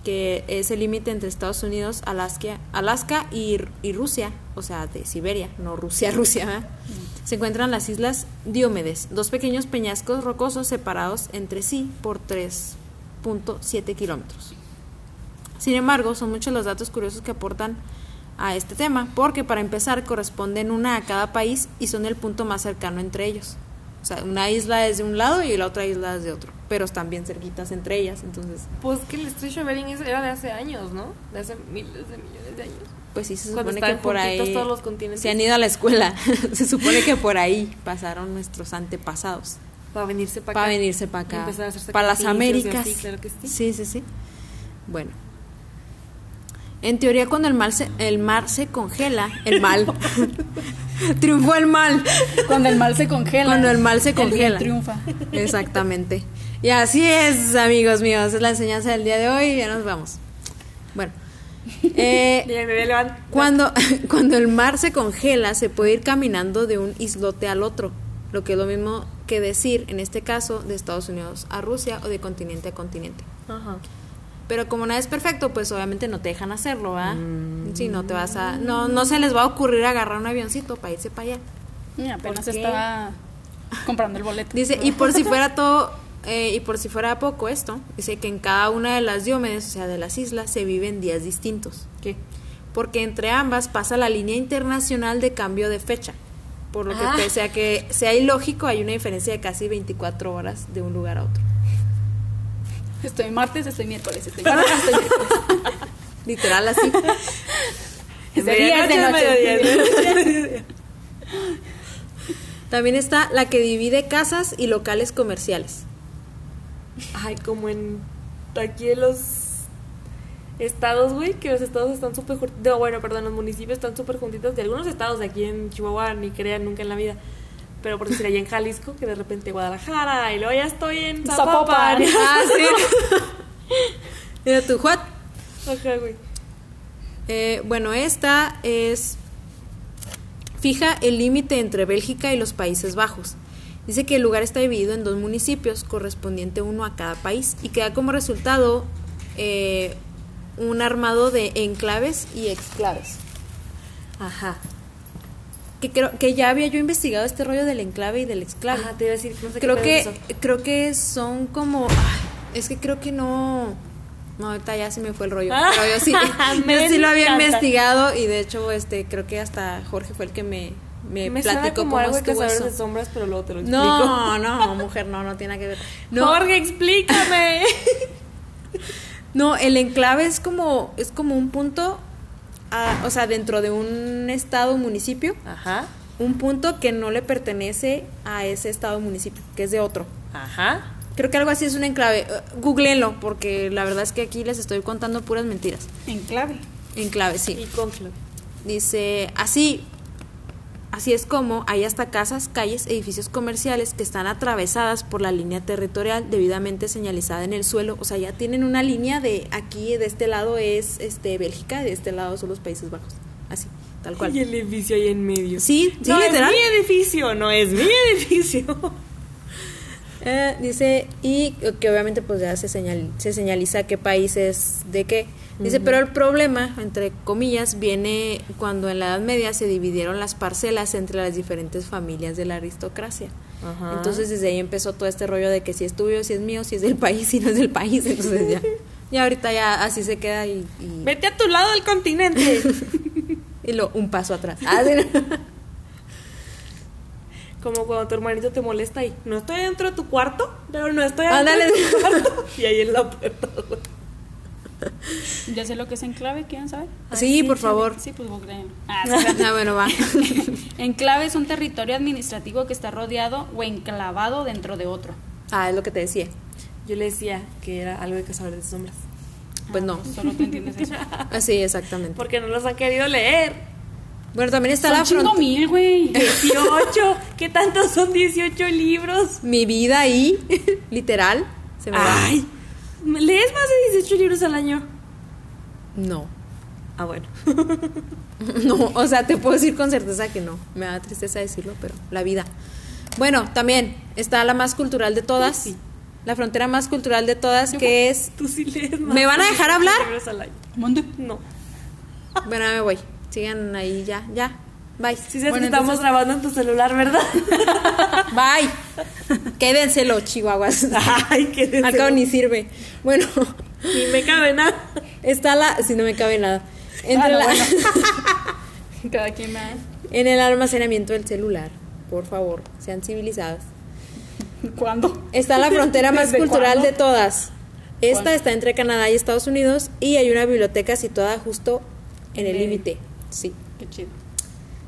que 0.03 0.43
es 0.47 0.71
el 0.71 0.79
límite 0.79 1.11
entre 1.11 1.29
Estados 1.29 1.63
Unidos, 1.63 2.01
Alaska, 2.05 2.59
Alaska 2.73 3.27
y, 3.31 3.59
Rusia, 3.93 4.31
o 4.55 4.61
sea, 4.61 4.87
de 4.87 5.05
Siberia, 5.05 5.49
no 5.57 5.75
Rusia, 5.75 6.11
Rusia, 6.15 6.59
mm. 6.59 7.27
se 7.27 7.35
encuentran 7.35 7.71
las 7.71 7.89
islas 7.89 8.25
Diomedes, 8.45 9.09
dos 9.11 9.29
pequeños 9.29 9.67
peñascos 9.67 10.23
rocosos 10.23 10.67
separados 10.67 11.29
entre 11.33 11.61
sí 11.61 11.91
por 12.01 12.19
3.7 12.19 13.95
kilómetros. 13.95 14.53
Sin 15.59 15.75
embargo, 15.75 16.15
son 16.15 16.31
muchos 16.31 16.53
los 16.53 16.65
datos 16.65 16.89
curiosos 16.89 17.21
que 17.21 17.31
aportan 17.31 17.77
a 18.37 18.55
este 18.55 18.75
tema, 18.75 19.07
porque 19.15 19.43
para 19.43 19.61
empezar 19.61 20.03
corresponden 20.03 20.71
una 20.71 20.95
a 20.95 21.01
cada 21.01 21.31
país 21.31 21.69
y 21.79 21.87
son 21.87 22.05
el 22.05 22.15
punto 22.15 22.45
más 22.45 22.61
cercano 22.61 22.99
entre 22.99 23.25
ellos. 23.25 23.57
O 24.01 24.05
sea, 24.05 24.23
una 24.23 24.49
isla 24.49 24.87
es 24.87 24.97
de 24.97 25.03
un 25.03 25.17
lado 25.17 25.43
y 25.43 25.55
la 25.57 25.67
otra 25.67 25.85
isla 25.85 26.15
es 26.15 26.23
de 26.23 26.31
otro, 26.31 26.51
pero 26.67 26.85
están 26.85 27.11
bien 27.11 27.25
cerquitas 27.25 27.71
entre 27.71 27.99
ellas, 27.99 28.23
entonces... 28.23 28.61
Pues 28.81 28.99
que 29.01 29.15
el 29.15 29.27
estrecho 29.27 29.63
Bering 29.63 29.87
era 29.89 30.23
de 30.23 30.29
hace 30.29 30.51
años, 30.51 30.91
¿no? 30.91 31.13
De 31.31 31.39
hace 31.39 31.55
miles 31.71 32.09
de 32.09 32.17
millones 32.17 32.57
de 32.57 32.63
años. 32.63 32.75
Pues 33.13 33.27
sí, 33.27 33.37
se 33.37 33.49
supone 33.49 33.79
que 33.79 33.95
por 33.95 34.17
ahí... 34.17 34.53
todos 34.53 34.67
los 34.67 34.81
continentes. 34.81 35.21
Se 35.21 35.29
han 35.29 35.39
ido 35.39 35.53
a 35.53 35.59
la 35.59 35.67
escuela, 35.67 36.15
se 36.53 36.65
supone 36.65 37.03
que 37.03 37.15
por 37.15 37.37
ahí 37.37 37.71
pasaron 37.83 38.33
nuestros 38.33 38.73
antepasados. 38.73 39.57
Para 39.93 40.07
venirse 40.07 40.41
para 40.41 40.51
acá. 40.51 40.61
Para 40.61 40.77
venirse 40.77 41.07
para 41.07 41.23
acá. 41.23 41.51
Para 41.91 42.07
las 42.07 42.23
Américas. 42.25 42.75
así, 42.75 42.95
claro 42.95 43.19
que 43.19 43.29
sí. 43.29 43.47
sí, 43.47 43.73
sí, 43.73 43.85
sí. 43.85 44.03
Bueno. 44.87 45.11
En 46.81 46.97
teoría, 46.97 47.27
cuando 47.27 47.47
el, 47.47 47.53
mal 47.53 47.73
se, 47.73 47.89
el 47.99 48.17
mar 48.17 48.49
se 48.49 48.67
congela, 48.67 49.29
el 49.45 49.61
mal. 49.61 49.85
Triunfó 51.19 51.55
el 51.55 51.67
mal. 51.67 52.03
Cuando 52.47 52.69
el 52.69 52.75
mal 52.75 52.95
se 52.95 53.07
congela. 53.07 53.45
Cuando 53.45 53.69
el 53.69 53.77
mal 53.77 54.01
se 54.01 54.09
el 54.09 54.15
congela. 54.15 54.57
triunfa. 54.57 54.99
Exactamente. 55.31 56.23
Y 56.61 56.69
así 56.69 57.03
es, 57.03 57.55
amigos 57.55 58.01
míos. 58.01 58.33
Es 58.33 58.41
la 58.41 58.49
enseñanza 58.49 58.91
del 58.91 59.03
día 59.03 59.17
de 59.17 59.29
hoy. 59.29 59.57
Ya 59.57 59.67
nos 59.67 59.83
vamos. 59.83 60.17
Bueno. 60.95 61.11
Eh, 61.83 62.45
cuando, 63.29 63.71
cuando 64.09 64.37
el 64.37 64.47
mar 64.47 64.77
se 64.77 64.91
congela, 64.91 65.53
se 65.53 65.69
puede 65.69 65.93
ir 65.93 66.01
caminando 66.01 66.67
de 66.67 66.77
un 66.77 66.93
islote 66.97 67.47
al 67.47 67.63
otro, 67.63 67.91
lo 68.31 68.43
que 68.43 68.53
es 68.53 68.57
lo 68.57 68.65
mismo 68.65 69.05
que 69.27 69.39
decir, 69.39 69.85
en 69.87 69.99
este 69.99 70.21
caso, 70.21 70.59
de 70.59 70.75
Estados 70.75 71.09
Unidos 71.09 71.45
a 71.49 71.61
Rusia 71.61 71.99
o 72.03 72.07
de 72.07 72.19
continente 72.19 72.69
a 72.69 72.71
continente. 72.73 73.23
Ajá. 73.47 73.77
Pero 74.51 74.67
como 74.67 74.85
nada 74.85 74.99
es 74.99 75.07
perfecto, 75.07 75.53
pues 75.53 75.71
obviamente 75.71 76.09
no 76.09 76.19
te 76.19 76.27
dejan 76.27 76.51
hacerlo, 76.51 76.95
¿verdad? 76.95 77.15
Sí, 77.73 77.87
no 77.87 78.03
te 78.03 78.13
vas 78.13 78.35
a... 78.35 78.57
No, 78.57 78.89
no 78.89 79.05
se 79.05 79.17
les 79.17 79.33
va 79.33 79.43
a 79.43 79.45
ocurrir 79.45 79.85
agarrar 79.85 80.17
un 80.19 80.27
avioncito 80.27 80.75
para 80.75 80.91
irse 80.91 81.09
para 81.09 81.35
allá. 81.95 82.15
Apenas 82.15 82.45
estaba 82.49 83.11
comprando 83.85 84.17
el 84.17 84.25
boleto. 84.25 84.49
Dice, 84.53 84.77
y 84.83 84.91
por 84.91 85.13
si 85.13 85.23
fuera 85.23 85.55
todo, 85.55 85.93
eh, 86.25 86.51
y 86.53 86.59
por 86.59 86.77
si 86.77 86.89
fuera 86.89 87.17
poco 87.17 87.47
esto, 87.47 87.79
dice 87.95 88.17
que 88.17 88.27
en 88.27 88.39
cada 88.39 88.69
una 88.71 88.93
de 88.95 88.99
las 88.99 89.23
diómedes, 89.23 89.67
o 89.67 89.69
sea, 89.69 89.87
de 89.87 89.97
las 89.97 90.17
islas, 90.17 90.51
se 90.51 90.65
viven 90.65 90.99
días 90.99 91.23
distintos. 91.23 91.87
¿Qué? 92.01 92.17
Porque 92.73 93.03
entre 93.03 93.29
ambas 93.31 93.69
pasa 93.69 93.95
la 93.95 94.09
línea 94.09 94.35
internacional 94.35 95.21
de 95.21 95.33
cambio 95.33 95.69
de 95.69 95.79
fecha. 95.79 96.11
Por 96.73 96.87
lo 96.87 96.91
que 96.91 97.05
Ah. 97.05 97.13
pese 97.15 97.41
a 97.41 97.53
que 97.53 97.85
sea 97.89 98.13
ilógico, 98.13 98.67
hay 98.67 98.81
una 98.81 98.91
diferencia 98.91 99.31
de 99.31 99.39
casi 99.39 99.69
24 99.69 100.33
horas 100.33 100.73
de 100.73 100.81
un 100.81 100.91
lugar 100.91 101.19
a 101.19 101.23
otro. 101.23 101.41
Estoy 103.03 103.31
martes, 103.31 103.67
estoy 103.67 103.87
miércoles, 103.87 104.27
estoy 104.27 104.43
martes, 104.43 104.71
estoy 104.71 104.99
miércoles. 104.99 105.29
Literal 106.25 106.67
así. 106.67 106.91
Es 108.33 108.45
de 108.45 108.53
noche. 108.53 109.11
mediodía. 109.11 110.63
También 112.69 112.95
está 112.95 113.29
la 113.33 113.49
que 113.49 113.59
divide 113.59 114.07
casas 114.07 114.55
y 114.57 114.67
locales 114.67 115.11
comerciales. 115.11 115.83
Ay, 117.13 117.35
como 117.35 117.67
en 117.67 117.99
aquí 118.55 118.91
en 118.91 119.01
los 119.01 119.17
estados, 120.59 121.11
güey, 121.13 121.33
que 121.33 121.51
los 121.51 121.59
estados 121.59 121.91
están 121.91 122.15
súper 122.15 122.37
juntitos. 122.37 122.63
No, 122.63 122.77
bueno, 122.77 123.01
perdón, 123.01 123.25
los 123.25 123.33
municipios 123.33 123.77
están 123.77 123.97
súper 123.97 124.17
juntitos. 124.17 124.55
De 124.55 124.61
algunos 124.61 124.87
estados 124.87 125.19
de 125.19 125.25
aquí 125.25 125.43
en 125.43 125.69
Chihuahua 125.69 126.13
ni 126.13 126.31
crean 126.31 126.63
nunca 126.63 126.83
en 126.83 126.89
la 126.89 126.95
vida. 126.95 127.17
Pero 127.81 127.97
por 127.97 128.09
decir 128.09 128.25
allá 128.25 128.37
en 128.37 128.45
Jalisco, 128.45 128.95
que 128.95 129.05
de 129.05 129.15
repente 129.15 129.51
Guadalajara 129.51 130.33
y 130.33 130.39
luego 130.39 130.53
ya 130.53 130.65
estoy 130.65 130.99
en 130.99 131.25
Zapopan. 131.25 132.03
Zapopan. 132.03 132.03
Ah, 132.17 132.41
sí. 132.55 133.15
Mira 134.45 134.61
tu 134.61 134.77
what? 134.77 134.99
Ajá, 135.67 135.97
güey. 135.97 136.15
Eh, 137.27 137.61
bueno, 137.65 137.93
esta 137.93 138.59
es 138.63 139.17
fija 140.59 140.93
el 141.01 141.17
límite 141.17 141.59
entre 141.59 141.85
Bélgica 141.85 142.33
y 142.33 142.37
los 142.37 142.53
Países 142.53 142.95
Bajos. 142.95 143.35
Dice 143.87 144.05
que 144.05 144.17
el 144.17 144.21
lugar 144.21 144.43
está 144.43 144.59
dividido 144.59 144.93
en 144.93 145.03
dos 145.03 145.15
municipios, 145.17 145.83
correspondiente 145.83 146.61
uno 146.61 146.85
a 146.85 146.95
cada 146.95 147.15
país, 147.15 147.57
y 147.63 147.69
que 147.69 147.81
da 147.81 147.93
como 147.93 148.11
resultado 148.11 148.85
eh, 149.37 149.95
un 150.57 150.81
armado 150.81 151.31
de 151.31 151.51
enclaves 151.55 152.27
y 152.35 152.49
exclaves. 152.49 153.15
Ajá. 154.19 154.57
Que 155.81 155.89
creo 155.89 156.11
que 156.17 156.33
ya 156.35 156.49
había 156.49 156.67
yo 156.67 156.79
investigado 156.79 157.25
este 157.25 157.43
rollo 157.43 157.65
del 157.65 157.79
enclave 157.79 158.21
y 158.21 158.25
del 158.25 158.41
exclave. 158.41 158.81
Ajá, 158.81 158.93
te 158.97 159.05
iba 159.05 159.13
a 159.13 159.17
decir, 159.17 159.35
no 159.41 159.49
sé 159.49 159.55
qué 159.55 159.59
creo 159.59 159.75
pedo 159.75 159.83
que 159.83 160.35
creo 160.35 160.63
que 160.63 160.93
son 160.93 161.47
como 161.47 161.87
ay, 161.89 162.59
es 162.59 162.69
que 162.69 162.77
creo 162.77 162.99
que 162.99 163.11
no 163.11 163.73
no 164.37 164.51
ahorita 164.51 164.75
ya 164.77 164.91
se 164.91 165.01
me 165.01 165.13
fue 165.13 165.25
el 165.27 165.31
rollo 165.31 165.53
pero 165.75 165.93
yo 165.93 165.99
sí 166.03 166.11
yo 166.67 166.87
sí 166.87 166.97
lo 166.97 167.07
había 167.07 167.31
investigado 167.31 168.15
y 168.15 168.27
de 168.27 168.39
hecho 168.39 168.71
este 168.71 169.05
creo 169.05 169.27
que 169.27 169.39
hasta 169.39 169.83
Jorge 169.89 170.13
fue 170.13 170.25
el 170.25 170.31
que 170.31 170.43
me 170.43 170.73
me, 171.09 171.29
Me 171.29 171.41
platicó 171.41 171.81
como 171.81 171.91
cómo 171.91 171.97
algo 171.97 172.15
de 172.15 172.21
cazadores 172.21 172.75
sombras, 172.75 173.09
pero 173.11 173.25
luego 173.25 173.43
te 173.43 173.53
lo 173.53 173.61
explico. 173.61 173.81
no 173.81 174.37
no 174.37 174.75
mujer 174.75 175.07
no 175.07 175.23
no 175.23 175.35
tiene 175.35 175.55
nada 175.55 175.59
que 175.59 175.67
ver 175.69 175.77
no 176.11 176.27
Jorge, 176.27 176.57
explícame. 176.57 177.63
no 179.33 179.55
el 179.55 179.77
enclave 179.77 180.25
es 180.25 180.39
como 180.39 180.93
es 180.97 181.11
como 181.11 181.35
un 181.35 181.49
punto 181.49 181.99
ah, 182.71 183.01
o 183.05 183.09
sea 183.09 183.27
dentro 183.27 183.61
de 183.61 183.69
un 183.71 184.29
estado 184.29 184.77
municipio 184.77 185.35
Ajá. 185.45 185.85
un 186.19 186.35
punto 186.37 186.79
que 186.79 186.91
no 186.91 187.11
le 187.11 187.21
pertenece 187.21 188.05
a 188.25 188.45
ese 188.45 188.69
estado 188.69 188.99
municipio 188.99 189.41
que 189.55 189.63
es 189.63 189.71
de 189.71 189.79
otro 189.79 190.05
Ajá. 190.33 190.81
Creo 191.15 191.29
que 191.29 191.35
algo 191.37 191.51
así 191.51 191.65
es 191.65 191.75
un 191.75 191.83
enclave. 191.83 192.25
Uh, 192.55 192.61
googleenlo, 192.61 193.19
porque 193.19 193.69
la 193.69 193.83
verdad 193.83 194.01
es 194.01 194.13
que 194.13 194.21
aquí 194.21 194.45
les 194.45 194.57
estoy 194.59 194.81
contando 194.81 195.21
puras 195.21 195.43
mentiras. 195.43 195.81
Enclave. 196.07 196.55
Enclave, 196.95 197.35
Y 197.35 197.39
sí. 197.39 197.67
conclave. 197.75 198.13
Dice, 198.63 199.29
así, 199.35 199.83
así 200.91 201.13
es 201.13 201.25
como 201.25 201.63
hay 201.67 201.83
hasta 201.83 202.09
casas, 202.09 202.49
calles, 202.51 202.85
edificios 202.87 203.29
comerciales 203.29 203.93
que 203.93 204.03
están 204.03 204.27
atravesadas 204.27 205.03
por 205.03 205.21
la 205.21 205.31
línea 205.31 205.61
territorial 205.61 206.29
debidamente 206.29 206.87
señalizada 206.87 207.43
en 207.43 207.53
el 207.53 207.63
suelo. 207.63 207.97
O 207.99 208.05
sea, 208.05 208.17
ya 208.17 208.33
tienen 208.33 208.63
una 208.63 208.83
línea 208.83 209.19
de 209.19 209.47
aquí, 209.51 209.97
de 209.97 210.05
este 210.05 210.27
lado 210.27 210.57
es 210.57 210.99
este 210.99 211.37
Bélgica, 211.37 211.83
de 211.83 211.91
este 211.91 212.11
lado 212.11 212.37
son 212.37 212.49
los 212.49 212.59
Países 212.59 212.89
Bajos. 212.89 213.13
Así, 213.49 213.67
tal 214.03 214.17
cual. 214.17 214.35
Y 214.35 214.39
el 214.39 214.53
edificio 214.53 214.95
ahí 214.95 215.07
en 215.07 215.25
medio. 215.25 215.59
Sí, 215.59 215.93
sí, 216.01 216.09
no 216.09 216.19
literal. 216.19 216.53
es 216.53 216.57
mi 216.59 216.77
edificio, 216.77 217.35
no 217.35 217.51
es 217.51 217.69
mi 217.71 217.81
edificio. 218.15 218.93
Eh, 220.23 220.55
dice, 220.61 221.07
y 221.21 221.51
que 221.79 221.89
obviamente 221.89 222.21
pues 222.21 222.41
ya 222.41 222.55
se, 222.55 222.67
señal, 222.67 223.09
se 223.17 223.33
señaliza 223.33 223.83
qué 223.83 223.97
país 223.97 224.37
es 224.37 224.81
de 224.91 225.05
qué. 225.05 225.27
Dice, 225.59 225.79
pero 225.79 225.99
el 225.99 226.07
problema, 226.07 226.75
entre 226.79 227.11
comillas, 227.23 227.79
viene 227.79 228.41
cuando 228.57 228.89
en 228.89 228.97
la 228.97 229.09
Edad 229.09 229.19
Media 229.19 229.53
se 229.53 229.67
dividieron 229.67 230.19
las 230.19 230.33
parcelas 230.33 230.95
entre 230.95 231.17
las 231.17 231.35
diferentes 231.35 231.85
familias 231.85 232.35
de 232.35 232.45
la 232.45 232.55
aristocracia. 232.55 233.29
Ajá. 233.63 233.93
Entonces 233.97 234.29
desde 234.29 234.47
ahí 234.47 234.57
empezó 234.57 234.93
todo 234.93 235.07
este 235.07 235.27
rollo 235.27 235.49
de 235.49 235.61
que 235.61 235.73
si 235.73 235.85
es 235.85 235.93
tuyo, 235.93 236.23
si 236.23 236.33
es 236.33 236.39
mío, 236.39 236.63
si 236.63 236.77
es 236.77 236.81
del 236.81 236.95
país, 236.95 237.27
si 237.27 237.39
no 237.39 237.49
es 237.49 237.57
del 237.57 237.69
país. 237.69 238.05
Entonces 238.07 238.49
ya, 238.49 238.61
ya 239.11 239.23
ahorita 239.23 239.53
ya 239.53 239.83
así 239.83 240.03
se 240.03 240.17
queda 240.17 240.47
y, 240.47 240.65
y, 240.79 241.03
Vete 241.03 241.27
a 241.27 241.37
tu 241.37 241.47
lado 241.47 241.71
del 241.73 241.83
continente. 241.83 242.61
y 243.63 243.71
lo, 243.73 243.91
un 243.93 244.09
paso 244.09 244.33
atrás. 244.33 244.59
Ah, 244.65 244.81
sí. 244.83 244.93
Como 247.63 247.85
cuando 247.85 248.07
tu 248.07 248.15
hermanito 248.15 248.51
te 248.51 248.61
molesta 248.61 249.03
y 249.05 249.13
no 249.25 249.37
estoy 249.37 249.57
dentro 249.61 249.89
de 249.91 249.95
tu 249.95 250.07
cuarto, 250.07 250.51
pero 250.71 250.91
no 250.93 251.03
estoy 251.03 251.27
Ándale. 251.27 251.65
dentro 251.65 251.79
de 251.79 251.91
tu 251.91 251.99
cuarto. 251.99 252.45
Y 252.57 252.65
ahí 252.65 252.81
en 252.81 252.93
la 252.93 253.09
puerta. 253.09 253.47
güey. 253.67 253.79
Ya 255.53 255.63
sé 255.65 255.75
lo 255.75 255.87
que 255.87 255.93
es 255.93 256.01
enclave, 256.03 256.45
¿quieren 256.45 256.67
saber? 256.69 256.87
Sí, 257.13 257.43
por 257.43 257.57
favor. 257.59 257.95
Sí, 257.99 258.13
pues. 258.13 258.27
Ah, 258.87 259.03
sí. 259.05 259.43
Ah, 259.45 259.51
bueno, 259.51 259.75
va. 259.75 259.87
Enclave 260.79 261.25
es 261.25 261.35
un 261.35 261.45
territorio 261.45 261.95
administrativo 261.95 262.65
que 262.65 262.73
está 262.73 262.89
rodeado 262.89 263.47
o 263.55 263.61
enclavado 263.63 264.43
dentro 264.43 264.77
de 264.77 264.87
otro. 264.87 265.13
Ah, 265.51 265.69
es 265.69 265.75
lo 265.75 265.83
que 265.83 265.91
te 265.91 265.99
decía. 265.99 266.27
Yo 266.87 266.95
le 266.95 267.05
decía 267.05 267.43
que 267.61 267.81
era 267.81 268.01
algo 268.01 268.15
de 268.15 268.23
cazadores 268.23 268.63
de 268.63 268.69
sombras. 268.69 268.95
Pues 269.71 269.83
Ah, 269.83 269.85
no. 269.85 269.99
Solo 270.03 270.31
tú 270.31 270.43
entiendes 270.43 270.77
eso. 270.77 270.93
Así, 271.29 271.61
exactamente. 271.61 272.15
Porque 272.15 272.39
no 272.41 272.47
los 272.47 272.65
han 272.65 272.75
querido 272.75 273.07
leer. 273.07 273.53
Bueno, 274.33 274.51
también 274.51 274.73
está 274.73 274.87
Son 274.89 274.97
la 274.97 275.05
frontera. 275.05 275.33
mil, 275.39 275.67
güey. 275.67 276.07
18. 276.13 277.17
¿Qué 277.37 277.49
tantos 277.49 277.91
son 277.91 278.13
18 278.13 278.67
libros? 278.69 279.43
Mi 279.43 279.65
vida 279.65 279.99
ahí, 279.99 280.39
literal, 280.91 281.45
se 281.83 281.91
me 281.91 281.97
va. 281.97 282.25
Ay. 282.25 282.45
¿Lees 283.05 283.51
más 283.53 283.63
de 283.93 283.97
18 283.99 284.15
libros 284.15 284.41
al 284.43 284.53
año? 284.55 284.83
No. 285.95 286.27
Ah, 286.97 287.05
bueno. 287.05 287.27
No, 288.65 288.91
o 288.95 289.05
sea, 289.05 289.27
te 289.27 289.37
puedo 289.37 289.53
decir 289.53 289.75
con 289.75 289.91
certeza 289.91 290.27
que 290.33 290.41
no. 290.41 290.57
Me 290.73 290.87
da 290.87 290.99
tristeza 290.99 291.37
decirlo, 291.39 291.73
pero 291.79 291.93
la 292.09 292.23
vida. 292.23 292.43
Bueno, 293.19 293.47
también 293.53 293.95
está 294.15 294.43
la 294.45 294.55
más 294.55 294.73
cultural 294.73 295.13
de 295.13 295.21
todas. 295.21 295.55
Sí. 295.57 295.75
La 296.25 296.35
frontera 296.35 296.67
más 296.67 296.87
cultural 296.87 297.27
de 297.27 297.35
todas, 297.35 297.73
que 297.73 298.09
es. 298.09 298.31
Tú 298.35 298.47
sí 298.47 298.65
lees 298.65 298.99
más. 298.99 299.13
¿Me 299.13 299.27
van 299.27 299.39
a 299.41 299.43
de 299.43 299.51
dejar 299.51 299.79
18 299.79 299.99
hablar? 300.01 300.27
al 300.27 300.41
año. 300.41 301.03
No. 301.19 301.39
Bueno, 302.47 302.65
me 302.65 302.81
voy. 302.81 302.97
Sigan 303.31 303.75
ahí 303.75 304.03
ya, 304.05 304.23
ya. 304.35 304.59
Bye. 304.99 305.15
Sí, 305.15 305.39
Bueno, 305.39 305.57
que 305.57 305.65
estamos 305.65 305.99
grabando 305.99 306.33
en 306.35 306.41
tu 306.43 306.51
celular, 306.51 306.95
¿verdad? 306.95 307.21
Bye. 308.33 308.69
Quédenselo, 309.57 310.19
chihuahuas. 310.19 310.87
Ay, 311.29 311.51
Al 311.83 311.95
cabo 311.95 312.11
ni 312.11 312.25
sirve. 312.27 312.67
Bueno, 313.03 313.25
Ni 313.83 314.05
me 314.11 314.21
cabe 314.23 314.53
nada. 314.53 314.75
está 315.23 315.55
la. 315.55 315.77
Si 315.81 315.95
no 315.95 316.03
me 316.03 316.13
cabe 316.13 316.37
nada. 316.37 316.61
Entre 317.03 317.15
Ah, 317.17 317.29
no, 317.29 317.39
la- 317.39 317.45
bueno. 317.45 317.65
Cada 319.11 319.31
quien 319.31 319.55
va. 319.55 319.61
en 320.11 320.27
el 320.27 320.39
almacenamiento 320.39 321.13
del 321.13 321.25
celular. 321.25 321.71
Por 322.11 322.25
favor, 322.25 322.61
sean 322.77 323.01
civilizadas. 323.01 323.63
¿Cuándo? 324.77 325.27
Está 325.31 325.57
la 325.57 325.71
frontera 325.71 326.11
más 326.11 326.25
¿Desde 326.31 326.37
cultural 326.37 326.73
cuándo? 326.73 326.83
de 326.91 326.93
todas. 326.93 327.49
Esta 328.01 328.33
está 328.35 328.51
entre 328.51 328.73
Canadá 328.75 329.09
y 329.09 329.15
Estados 329.15 329.47
Unidos 329.47 329.89
y 329.99 330.17
hay 330.17 330.29
una 330.29 330.45
biblioteca 330.45 330.95
situada 330.95 331.39
justo 331.39 331.81
en 332.35 332.45
el 332.45 332.57
límite. 332.59 332.97
Sí. 333.31 333.53
Qué 333.79 333.89
chido. 333.89 334.09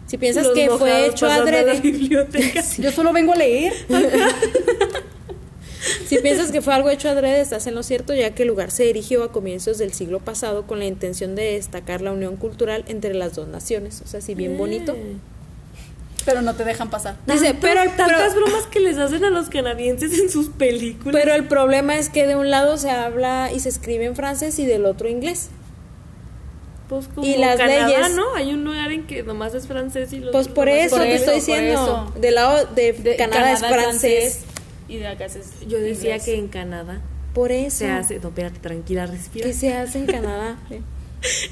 Si 0.05 0.17
piensas 0.17 0.43
Los 0.43 0.53
que 0.53 0.69
fue 0.69 1.07
hecho 1.07 1.25
adrede. 1.25 1.81
Yo 2.77 2.91
solo 2.91 3.13
vengo 3.13 3.33
a 3.33 3.35
leer. 3.35 3.73
si 6.05 6.19
piensas 6.19 6.51
que 6.51 6.61
fue 6.61 6.73
algo 6.73 6.89
hecho 6.89 7.09
adrede, 7.09 7.41
estás 7.41 7.65
en 7.65 7.73
lo 7.73 7.81
cierto, 7.81 8.13
ya 8.13 8.35
que 8.35 8.43
el 8.43 8.49
lugar 8.49 8.69
se 8.69 8.89
erigió 8.89 9.23
a 9.23 9.31
comienzos 9.31 9.79
del 9.79 9.93
siglo 9.93 10.19
pasado 10.19 10.67
con 10.67 10.79
la 10.79 10.85
intención 10.85 11.35
de 11.35 11.53
destacar 11.53 12.01
la 12.01 12.11
unión 12.11 12.35
cultural 12.35 12.83
entre 12.87 13.15
las 13.15 13.33
dos 13.33 13.47
naciones. 13.47 14.03
O 14.05 14.07
sea, 14.07 14.21
sí, 14.21 14.35
bien 14.35 14.57
bonito. 14.57 14.95
Pero 16.25 16.41
no 16.41 16.53
te 16.53 16.63
dejan 16.63 16.89
pasar. 16.89 17.17
Dice, 17.25 17.55
pero 17.59 17.81
Tantas 17.97 18.33
pero, 18.33 18.45
bromas 18.45 18.67
que 18.67 18.79
les 18.81 18.97
hacen 18.97 19.23
a 19.25 19.29
los 19.29 19.49
canadienses 19.49 20.17
en 20.19 20.29
sus 20.29 20.49
películas. 20.49 21.19
pero 21.19 21.33
el 21.33 21.47
problema 21.47 21.97
es 21.97 22.09
que 22.09 22.27
de 22.27 22.35
un 22.35 22.49
lado 22.49 22.77
se 22.77 22.91
habla 22.91 23.51
y 23.53 23.59
se 23.59 23.69
escribe 23.69 24.05
en 24.05 24.15
francés 24.15 24.59
y 24.59 24.65
del 24.65 24.85
otro 24.85 25.09
inglés. 25.09 25.49
Pues 26.95 27.07
como 27.07 27.25
y 27.27 27.37
las 27.37 27.57
Canadá, 27.57 27.87
leyes- 27.87 28.15
¿no? 28.15 28.35
Hay 28.35 28.53
un 28.53 28.63
lugar 28.63 28.91
en 28.91 29.07
que 29.07 29.23
nomás 29.23 29.53
es 29.55 29.67
francés 29.67 30.13
y 30.13 30.19
los 30.19 30.31
Pues 30.31 30.47
por 30.47 30.69
eso 30.69 30.97
te 30.97 31.15
estoy 31.15 31.35
diciendo. 31.35 32.13
Del 32.19 32.35
lado 32.35 32.65
de, 32.73 32.93
De- 32.93 33.15
Canadá, 33.15 33.51
es 33.53 33.59
francés. 33.59 34.45
Y 34.87 34.97
de 34.97 35.07
acá 35.07 35.25
es 35.25 35.37
Yo 35.67 35.79
decía 35.79 36.11
inglés. 36.11 36.23
que 36.25 36.35
en 36.35 36.47
Canadá 36.49 37.01
Por 37.33 37.51
eso. 37.51 37.77
se 37.79 37.89
hace. 37.89 38.19
No, 38.19 38.27
espérate, 38.29 38.59
tranquila, 38.59 39.05
respira. 39.05 39.45
¿Qué 39.47 39.53
se 39.53 39.73
hace 39.73 39.99
en 39.99 40.05
Canadá? 40.07 40.57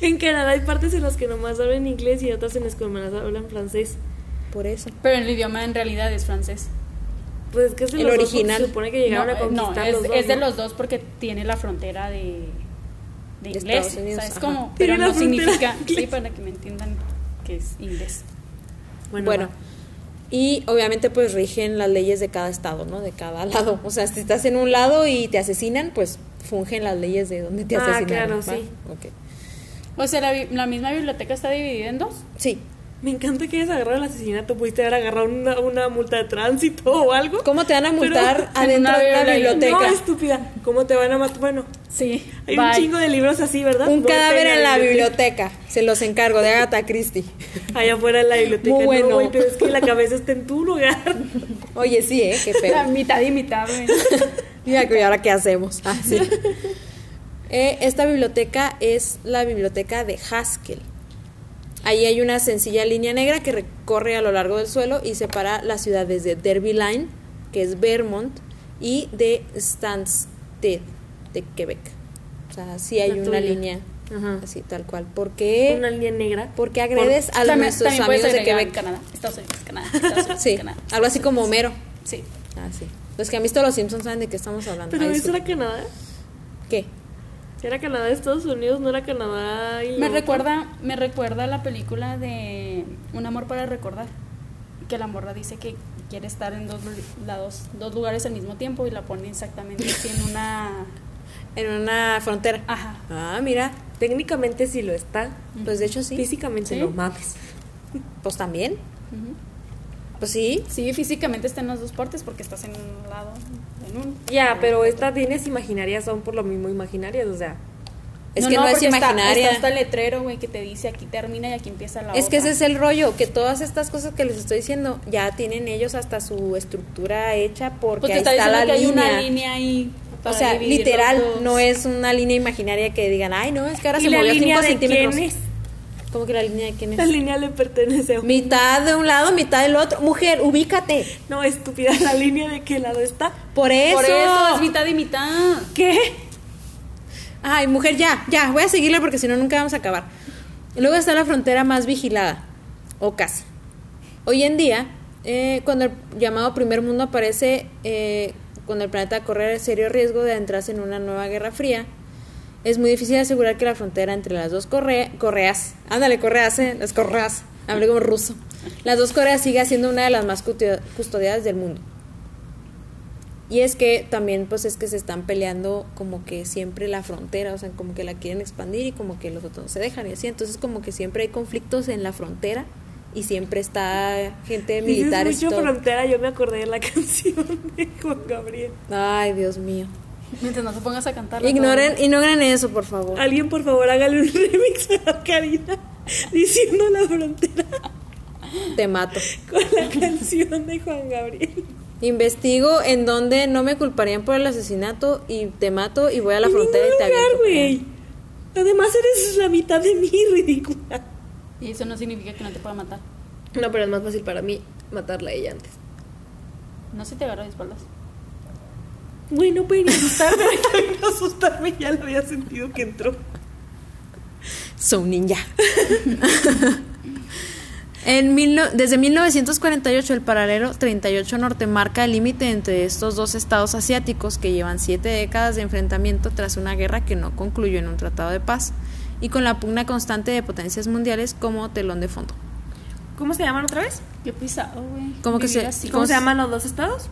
En 0.01 0.17
Canadá 0.17 0.49
hay 0.49 0.59
partes 0.59 0.93
en 0.93 1.01
las 1.01 1.15
que 1.15 1.27
nomás 1.29 1.57
hablan 1.61 1.87
inglés 1.87 2.21
y 2.23 2.31
otras 2.33 2.57
en 2.57 2.65
las 2.65 2.75
que 2.75 2.83
nomás 2.83 3.13
hablan 3.13 3.45
francés. 3.49 3.95
Por 4.51 4.67
eso. 4.67 4.89
Pero 5.01 5.17
el 5.23 5.29
idioma 5.29 5.63
en 5.63 5.73
realidad 5.73 6.11
es 6.11 6.25
francés. 6.25 6.67
Pues 7.53 7.67
es 7.67 7.75
que 7.75 7.85
es 7.85 7.93
El 7.93 8.03
los 8.03 8.17
dos, 8.17 8.33
original. 8.33 8.57
Se 8.61 8.67
supone 8.67 8.91
que 8.91 8.99
llegaron 8.99 9.27
no, 9.27 9.33
a 9.33 9.37
eh, 9.37 9.49
no, 9.49 9.81
es, 9.85 9.93
los 9.93 10.03
dos. 10.03 10.11
es 10.13 10.27
de 10.27 10.35
¿no? 10.35 10.41
los 10.47 10.57
dos 10.57 10.73
porque 10.73 11.01
tiene 11.19 11.45
la 11.45 11.55
frontera 11.55 12.09
de, 12.09 12.41
de 13.41 13.49
De 13.51 13.59
inglés. 13.59 13.95
Unidos, 13.99 14.15
¿Sabes 14.23 14.31
ajá. 14.31 14.39
cómo? 14.41 14.73
Tiene 14.77 14.93
Pero 14.95 14.97
no 15.07 15.13
significa. 15.13 15.75
Sí, 15.87 16.07
para 16.07 16.29
que 16.29 16.41
me 16.41 16.49
entiendan 16.49 16.95
que 17.45 17.55
es 17.57 17.75
inglés. 17.79 18.21
Bueno, 19.11 19.29
va. 19.47 19.49
y 20.29 20.63
obviamente 20.67 21.09
pues 21.09 21.33
rigen 21.33 21.77
las 21.77 21.89
leyes 21.89 22.19
de 22.19 22.29
cada 22.29 22.49
estado, 22.49 22.85
¿no? 22.85 23.01
De 23.01 23.11
cada 23.11 23.45
lado. 23.47 23.79
O 23.83 23.89
sea, 23.91 24.07
si 24.07 24.19
estás 24.21 24.45
en 24.45 24.55
un 24.57 24.71
lado 24.71 25.05
y 25.07 25.27
te 25.27 25.37
asesinan, 25.39 25.91
pues 25.93 26.17
fungen 26.47 26.83
las 26.83 26.97
leyes 26.97 27.29
de 27.29 27.41
donde 27.41 27.65
te 27.65 27.75
Ah, 27.75 27.79
asesinaron. 27.95 28.07
claro, 28.07 28.37
¿va? 28.37 28.53
sí. 28.65 28.69
Ok. 28.89 29.11
O 29.97 30.07
sea, 30.07 30.21
la, 30.21 30.33
la 30.51 30.65
misma 30.67 30.91
biblioteca 30.91 31.33
está 31.33 31.49
dividida 31.49 31.89
en 31.89 31.97
dos. 31.97 32.13
Sí. 32.37 32.59
Me 33.01 33.09
encanta 33.09 33.47
que 33.47 33.57
hayas 33.57 33.69
agarrado 33.71 33.97
el 33.97 34.03
asesinato. 34.03 34.55
Pudiste 34.55 34.83
haber 34.83 34.93
agarrado 34.93 35.25
una, 35.25 35.59
una 35.59 35.89
multa 35.89 36.17
de 36.17 36.25
tránsito 36.25 36.83
o 36.91 37.11
algo. 37.13 37.43
¿Cómo 37.43 37.65
te 37.65 37.73
van 37.73 37.87
a 37.87 37.91
multar 37.91 38.51
en 38.55 38.57
adentro 38.57 38.93
de 38.99 39.09
una 39.09 39.23
biblia- 39.23 39.33
biblioteca? 39.53 39.87
No, 39.87 39.93
estúpida. 39.95 40.51
¿Cómo 40.63 40.85
te 40.85 40.95
van 40.95 41.11
a 41.11 41.17
matar? 41.17 41.39
Bueno, 41.39 41.65
Sí. 41.89 42.29
hay 42.47 42.57
un 42.59 42.71
chingo 42.73 42.97
de 42.99 43.09
libros 43.09 43.39
así, 43.41 43.63
¿verdad? 43.63 43.87
Un 43.87 44.01
Muerte 44.01 44.13
cadáver 44.13 44.45
en 44.47 44.63
la 44.63 44.77
biblioteca. 44.77 45.51
Se 45.67 45.81
los 45.81 46.01
encargo, 46.03 46.41
de 46.41 46.49
Agatha 46.49 46.85
Christie. 46.85 47.23
Allá 47.73 47.95
afuera 47.95 48.21
en 48.21 48.29
la 48.29 48.37
biblioteca. 48.37 48.75
Muy 48.75 48.85
bueno. 48.85 49.09
No, 49.09 49.15
güey, 49.15 49.29
pero 49.31 49.45
es 49.45 49.53
que 49.57 49.67
la 49.69 49.81
cabeza 49.81 50.13
está 50.13 50.33
en 50.33 50.45
tu 50.45 50.63
lugar. 50.63 50.95
Oye, 51.75 52.03
sí, 52.03 52.21
¿eh? 52.21 52.37
Qué 52.45 52.53
La 52.53 52.83
feo. 52.83 52.87
mitad 52.89 53.19
y 53.21 53.31
mitad, 53.31 53.67
güey. 53.67 53.87
Mira, 54.63 54.83
¿y 54.83 55.01
ahora 55.01 55.19
qué 55.23 55.31
hacemos? 55.31 55.81
Ah, 55.85 55.95
sí. 56.07 56.17
Eh, 57.49 57.79
esta 57.81 58.05
biblioteca 58.05 58.77
es 58.79 59.17
la 59.23 59.43
biblioteca 59.43 60.03
de 60.05 60.19
Haskell. 60.29 60.79
Ahí 61.83 62.05
hay 62.05 62.21
una 62.21 62.39
sencilla 62.39 62.85
línea 62.85 63.13
negra 63.13 63.41
que 63.41 63.51
recorre 63.51 64.15
a 64.15 64.21
lo 64.21 64.31
largo 64.31 64.57
del 64.57 64.67
suelo 64.67 65.01
y 65.03 65.15
separa 65.15 65.63
las 65.63 65.81
ciudades 65.81 66.23
de 66.23 66.35
Derby 66.35 66.73
Line, 66.73 67.07
que 67.51 67.63
es 67.63 67.79
Vermont, 67.79 68.37
y 68.79 69.09
de 69.11 69.43
Stansted, 69.57 70.81
de 71.33 71.43
Quebec. 71.55 71.79
O 72.49 72.53
sea, 72.53 72.77
sí 72.79 72.99
hay 72.99 73.11
una 73.19 73.39
línea 73.39 73.79
Ajá. 74.15 74.39
así, 74.43 74.61
tal 74.61 74.85
cual. 74.85 75.05
¿Por 75.05 75.31
qué, 75.31 75.73
Una 75.77 75.89
línea 75.89 76.11
negra. 76.11 76.51
por 76.55 76.71
qué 76.71 76.81
agredes 76.81 77.29
a 77.29 77.33
También- 77.45 77.59
nuestros 77.59 77.99
amigos 77.99 78.31
de 78.31 78.43
Quebec? 78.43 78.71
Canadá, 78.71 78.99
Estados 79.13 79.37
Unidos, 79.37 79.57
Canadá, 79.65 79.87
Estados 79.93 80.17
Unidos, 80.25 80.41
Sí, 80.41 80.57
Canadá. 80.57 80.77
algo 80.91 81.05
así 81.05 81.19
como 81.19 81.41
Homero. 81.43 81.71
Sí. 82.03 82.23
Ah, 82.57 82.67
sí. 82.77 82.85
Los 83.17 83.29
que 83.29 83.37
han 83.37 83.43
visto 83.43 83.61
Los 83.61 83.75
Simpsons 83.75 84.03
saben 84.03 84.19
de 84.19 84.27
qué 84.27 84.35
estamos 84.35 84.67
hablando. 84.67 84.97
Pero 84.97 85.09
eso 85.11 85.29
era 85.29 85.43
Canadá. 85.43 85.83
¿Qué? 86.69 86.85
Era 87.63 87.79
Canadá, 87.79 88.09
Estados 88.09 88.45
Unidos, 88.45 88.79
no 88.79 88.89
era 88.89 89.03
Canadá 89.03 89.83
y 89.83 89.97
Me 89.99 90.07
otro. 90.07 90.13
recuerda, 90.19 90.67
me 90.81 90.95
recuerda 90.95 91.45
la 91.47 91.61
película 91.63 92.17
de 92.17 92.85
Un 93.13 93.25
amor 93.25 93.45
para 93.45 93.65
recordar. 93.65 94.07
Que 94.89 94.97
la 94.97 95.07
morra 95.07 95.33
dice 95.33 95.57
que 95.57 95.75
quiere 96.09 96.27
estar 96.27 96.53
en 96.53 96.67
dos 96.67 96.81
lados, 97.25 97.63
dos 97.79 97.93
lugares 97.95 98.25
al 98.25 98.33
mismo 98.33 98.55
tiempo 98.55 98.87
y 98.87 98.91
la 98.91 99.03
pone 99.03 99.29
exactamente 99.29 99.85
así 99.85 100.07
en 100.09 100.29
una. 100.29 100.69
En 101.55 101.69
una 101.81 102.19
frontera. 102.21 102.61
Ajá. 102.67 102.95
Ah, 103.09 103.39
mira. 103.43 103.71
Técnicamente 103.99 104.67
sí 104.67 104.81
lo 104.81 104.93
está. 104.93 105.31
Pues 105.65 105.79
de 105.79 105.85
hecho 105.85 106.01
sí. 106.01 106.15
Físicamente 106.15 106.69
Sí. 106.75 106.79
no 106.79 106.89
mames. 106.91 107.35
Pues 108.23 108.37
también. 108.37 108.77
Pues 110.19 110.31
sí. 110.31 110.63
Sí, 110.69 110.93
físicamente 110.93 111.47
está 111.47 111.59
en 111.61 111.67
las 111.67 111.79
dos 111.81 111.91
partes 111.91 112.23
porque 112.23 112.41
estás 112.41 112.63
en 112.63 112.71
un 112.71 113.09
lado, 113.09 113.31
en 113.89 113.97
un. 113.97 114.17
Ya, 114.31 114.57
pero 114.61 114.85
estas 114.85 115.13
líneas 115.15 115.45
imaginarias 115.47 116.05
son 116.05 116.21
por 116.21 116.35
lo 116.35 116.43
mismo 116.43 116.69
imaginarias, 116.69 117.27
o 117.27 117.37
sea. 117.37 117.55
Es 118.33 118.47
que 118.47 118.55
no, 118.55 118.65
es 118.65 118.75
está- 118.81 118.85
imaginaria. 118.97 119.43
Está, 119.43 119.55
hasta 119.55 119.67
el 119.67 119.75
letrero, 119.75 120.21
güey, 120.23 120.37
que 120.37 120.47
te 120.47 120.61
dice 120.61 120.87
aquí 120.87 121.05
termina 121.05 121.49
y 121.49 121.53
aquí 121.53 121.67
empieza 121.67 122.01
la 122.01 122.13
es 122.13 122.29
que 122.29 122.37
ese 122.37 122.51
es 122.51 122.61
el 122.61 122.77
rollo, 122.77 123.13
que 123.17 123.27
todas 123.27 123.59
estas 123.59 123.89
cosas 123.89 124.13
que 124.13 124.23
les 124.23 124.37
estoy 124.37 124.57
diciendo 124.57 125.01
ya 125.09 125.31
tienen 125.35 125.67
ellos 125.67 125.95
hasta 125.95 126.21
su 126.21 126.55
estructura 126.55 127.35
hecha 127.35 127.73
porque 127.81 128.07
Pues 128.07 128.11
ahí 128.13 128.19
está 128.19 128.47
la 128.49 128.65
que 128.65 128.71
hay 128.71 128.85
línea. 128.85 128.93
una 129.09 129.21
línea 129.21 129.53
ahí. 129.53 129.91
o 130.23 130.31
sea, 130.31 130.53
literal, 130.53 131.21
no 131.41 131.59
es 131.59 131.85
una 131.85 132.13
línea 132.13 132.37
imaginaria 132.37 132.93
que 132.93 133.09
digan, 133.09 133.33
ay, 133.33 133.51
no, 133.51 133.65
es 133.67 133.81
que 133.81 133.89
ahora 133.89 133.99
¿Y 133.99 134.03
se 134.03 134.09
la 134.09 134.19
movió 134.19 134.33
línea 134.33 134.55
5 134.57 134.61
de 134.61 134.67
centímetros. 134.69 135.15
quién 135.15 135.27
es? 135.27 135.35
¿Cómo 136.11 136.25
que 136.25 136.33
la 136.33 136.43
línea 136.43 136.65
de 136.65 136.73
quién 136.73 136.97
La 136.97 137.03
es? 137.03 137.09
línea 137.09 137.37
le 137.37 137.49
pertenece 137.49 138.15
a 138.15 138.19
un... 138.19 138.27
Mitad 138.27 138.81
de 138.81 138.95
un 138.95 139.07
lado, 139.07 139.31
mitad 139.31 139.61
del 139.61 139.77
otro. 139.77 140.01
Mujer, 140.01 140.41
ubícate. 140.41 141.05
No, 141.29 141.41
estúpida, 141.43 141.91
la 142.01 142.13
línea 142.13 142.49
de 142.49 142.61
qué 142.63 142.79
lado 142.79 142.99
está. 142.99 143.31
Por 143.55 143.71
eso. 143.71 143.95
Por 143.95 144.05
eso 144.05 144.55
es 144.55 144.61
mitad 144.61 144.85
y 144.85 144.93
mitad. 144.93 145.57
¿Qué? 145.73 145.97
Ay, 147.43 147.67
mujer, 147.67 147.95
ya, 147.95 148.23
ya, 148.29 148.51
voy 148.51 148.63
a 148.63 148.67
seguirle 148.67 148.99
porque 148.99 149.17
si 149.17 149.27
no 149.27 149.35
nunca 149.37 149.55
vamos 149.55 149.73
a 149.73 149.77
acabar. 149.77 150.03
Luego 150.75 150.95
está 150.95 151.13
la 151.13 151.25
frontera 151.25 151.63
más 151.63 151.85
vigilada, 151.85 152.43
o 152.99 153.15
casi. 153.15 153.43
Hoy 154.25 154.43
en 154.43 154.57
día, 154.57 154.87
eh, 155.23 155.61
cuando 155.65 155.85
el 155.85 155.91
llamado 156.19 156.53
primer 156.53 156.81
mundo 156.81 157.03
aparece, 157.05 157.65
eh, 157.83 158.33
cuando 158.65 158.85
el 158.85 158.91
planeta 158.91 159.23
corre 159.23 159.57
serio 159.59 159.89
riesgo 159.89 160.23
de 160.23 160.33
adentrarse 160.33 160.71
en 160.71 160.81
una 160.81 160.99
nueva 160.99 161.27
guerra 161.27 161.51
fría, 161.51 161.85
es 162.63 162.77
muy 162.77 162.89
difícil 162.89 163.17
asegurar 163.17 163.57
que 163.57 163.65
la 163.65 163.75
frontera 163.75 164.13
entre 164.13 164.33
las 164.33 164.51
dos 164.51 164.67
corre- 164.67 165.11
correas, 165.17 165.73
ándale, 165.89 166.19
correas, 166.19 166.59
eh, 166.59 166.75
las 166.79 166.93
correas, 166.93 167.43
hablé 167.67 167.87
como 167.87 167.99
ruso, 167.99 168.35
las 168.83 168.97
dos 168.99 169.13
Coreas 169.13 169.41
sigue 169.41 169.63
siendo 169.65 169.89
una 169.89 170.03
de 170.03 170.09
las 170.11 170.25
más 170.25 170.43
custo- 170.43 170.79
custodiadas 170.95 171.43
del 171.43 171.55
mundo. 171.55 171.81
Y 173.49 173.59
es 173.61 173.75
que 173.75 174.05
también 174.09 174.45
pues 174.47 174.63
es 174.63 174.77
que 174.77 174.87
se 174.87 174.95
están 174.95 175.23
peleando 175.25 175.85
como 175.95 176.23
que 176.23 176.45
siempre 176.45 176.87
la 176.87 177.03
frontera, 177.03 177.53
o 177.53 177.57
sea, 177.57 177.69
como 177.71 177.93
que 177.93 178.05
la 178.05 178.13
quieren 178.13 178.39
expandir 178.39 178.85
y 178.85 178.91
como 178.93 179.19
que 179.19 179.29
los 179.29 179.43
otros 179.43 179.65
no 179.65 179.67
se 179.69 179.79
dejan 179.79 180.07
y 180.07 180.13
así. 180.13 180.27
Entonces 180.27 180.57
como 180.57 180.81
que 180.81 180.93
siempre 180.93 181.23
hay 181.23 181.29
conflictos 181.29 181.89
en 181.89 182.01
la 182.01 182.13
frontera 182.13 182.65
y 183.13 183.23
siempre 183.23 183.59
está 183.59 184.37
gente 184.45 184.81
militar. 184.81 185.27
Dices 185.27 185.43
mucho 185.43 185.59
frontera, 185.61 186.05
yo 186.05 186.17
me 186.17 186.27
acordé 186.27 186.59
de 186.59 186.65
la 186.67 186.79
canción 186.79 187.35
de 187.75 187.89
Juan 188.01 188.19
Gabriel. 188.25 188.71
Ay, 188.89 189.33
Dios 189.33 189.57
mío. 189.57 189.87
Mientras 190.41 190.63
no 190.63 190.71
te 190.71 190.79
pongas 190.81 191.05
a 191.07 191.13
cantar. 191.13 191.43
Ignoren, 191.45 191.95
ignoren 191.99 192.41
eso, 192.41 192.69
por 192.69 192.85
favor. 192.85 193.19
Alguien, 193.19 193.49
por 193.49 193.63
favor, 193.63 193.89
hágale 193.89 194.21
un 194.21 194.27
remix 194.33 194.89
a 195.05 195.23
Karina 195.23 195.77
diciendo 196.31 196.89
la 196.89 197.07
frontera 197.07 197.65
Te 198.75 198.87
mato. 198.87 199.19
con 199.49 199.61
la 199.61 199.89
canción 199.89 200.65
de 200.65 200.79
Juan 200.79 201.09
Gabriel. 201.09 201.63
Investigo 202.01 202.81
en 202.81 203.05
donde 203.05 203.45
no 203.47 203.61
me 203.63 203.77
culparían 203.77 204.23
por 204.23 204.35
el 204.35 204.47
asesinato 204.47 205.23
y 205.27 205.47
te 205.47 205.69
mato 205.69 206.09
y 206.09 206.19
voy 206.19 206.33
a 206.33 206.39
la 206.39 206.47
En 206.47 206.53
frontera 206.53 206.85
y 206.87 206.97
te 206.97 207.07
lugar, 207.09 207.37
güey. 207.37 207.85
Además, 208.55 208.87
eres 208.95 209.37
la 209.37 209.49
mitad 209.49 209.81
de 209.81 209.95
mí, 209.95 210.11
ridícula. 210.33 211.03
Y 211.59 211.71
eso 211.71 211.85
no 211.85 211.95
significa 211.97 212.33
que 212.33 212.43
no 212.43 212.51
te 212.51 212.59
pueda 212.59 212.73
matar. 212.73 212.99
No, 213.59 213.71
pero 213.71 213.83
es 213.83 213.89
más 213.89 214.01
fácil 214.01 214.23
para 214.23 214.41
mí 214.41 214.61
matarla 214.91 215.29
a 215.29 215.33
ella 215.33 215.51
antes. 215.51 215.71
No 216.93 217.05
sé 217.05 217.11
si 217.11 217.15
te 217.17 217.25
agarro 217.25 217.43
de 217.43 217.49
espaldas. 217.49 217.79
Güey, 219.31 219.51
no 219.51 219.63
puede 219.63 219.83
ni 219.85 219.89
asustarme. 219.89 220.43
no 221.01 221.07
asustarme, 221.07 221.73
ya 221.79 221.91
lo 221.91 222.03
había 222.03 222.21
sentido 222.21 222.71
que 222.71 222.81
entró. 222.83 223.15
Soy 224.77 224.99
un 224.99 225.09
ninja. 225.09 225.35
En 228.03 228.33
mil 228.33 228.55
no- 228.55 228.69
desde 228.73 228.97
1948 228.97 230.13
el 230.15 230.21
paralelo 230.21 230.71
38 230.73 231.37
norte 231.37 231.67
marca 231.67 232.03
el 232.03 232.13
límite 232.13 232.49
entre 232.49 232.83
estos 232.83 233.15
dos 233.15 233.35
estados 233.35 233.75
asiáticos 233.75 234.39
que 234.39 234.51
llevan 234.53 234.79
siete 234.79 235.09
décadas 235.09 235.55
de 235.55 235.61
enfrentamiento 235.61 236.31
tras 236.31 236.57
una 236.57 236.73
guerra 236.73 237.05
que 237.05 237.15
no 237.15 237.35
concluyó 237.35 237.77
en 237.77 237.87
un 237.87 237.97
tratado 237.97 238.31
de 238.31 238.39
paz. 238.39 238.73
y 239.23 239.29
con 239.29 239.43
la 239.43 239.59
pugna 239.59 239.85
constante 239.85 240.31
de 240.31 240.41
potencias 240.41 240.87
mundiales 240.87 241.35
como 241.39 241.69
telón 241.69 241.99
de 241.99 242.07
fondo. 242.07 242.33
¿Cómo 243.19 243.35
se 243.35 243.43
llaman 243.43 243.65
otra 243.65 243.83
vez? 243.83 244.01
Qué 244.23 244.33
pisado, 244.33 244.81
güey. 244.81 245.13
¿Cómo 245.21 245.37
que 245.37 245.45
Vivir 245.45 245.61
se- 245.61 245.67
así. 245.67 245.89
¿Cómo 245.89 246.07
se 246.07 246.13
llaman 246.13 246.37
los 246.37 246.49
dos 246.49 246.65
estados? 246.65 247.03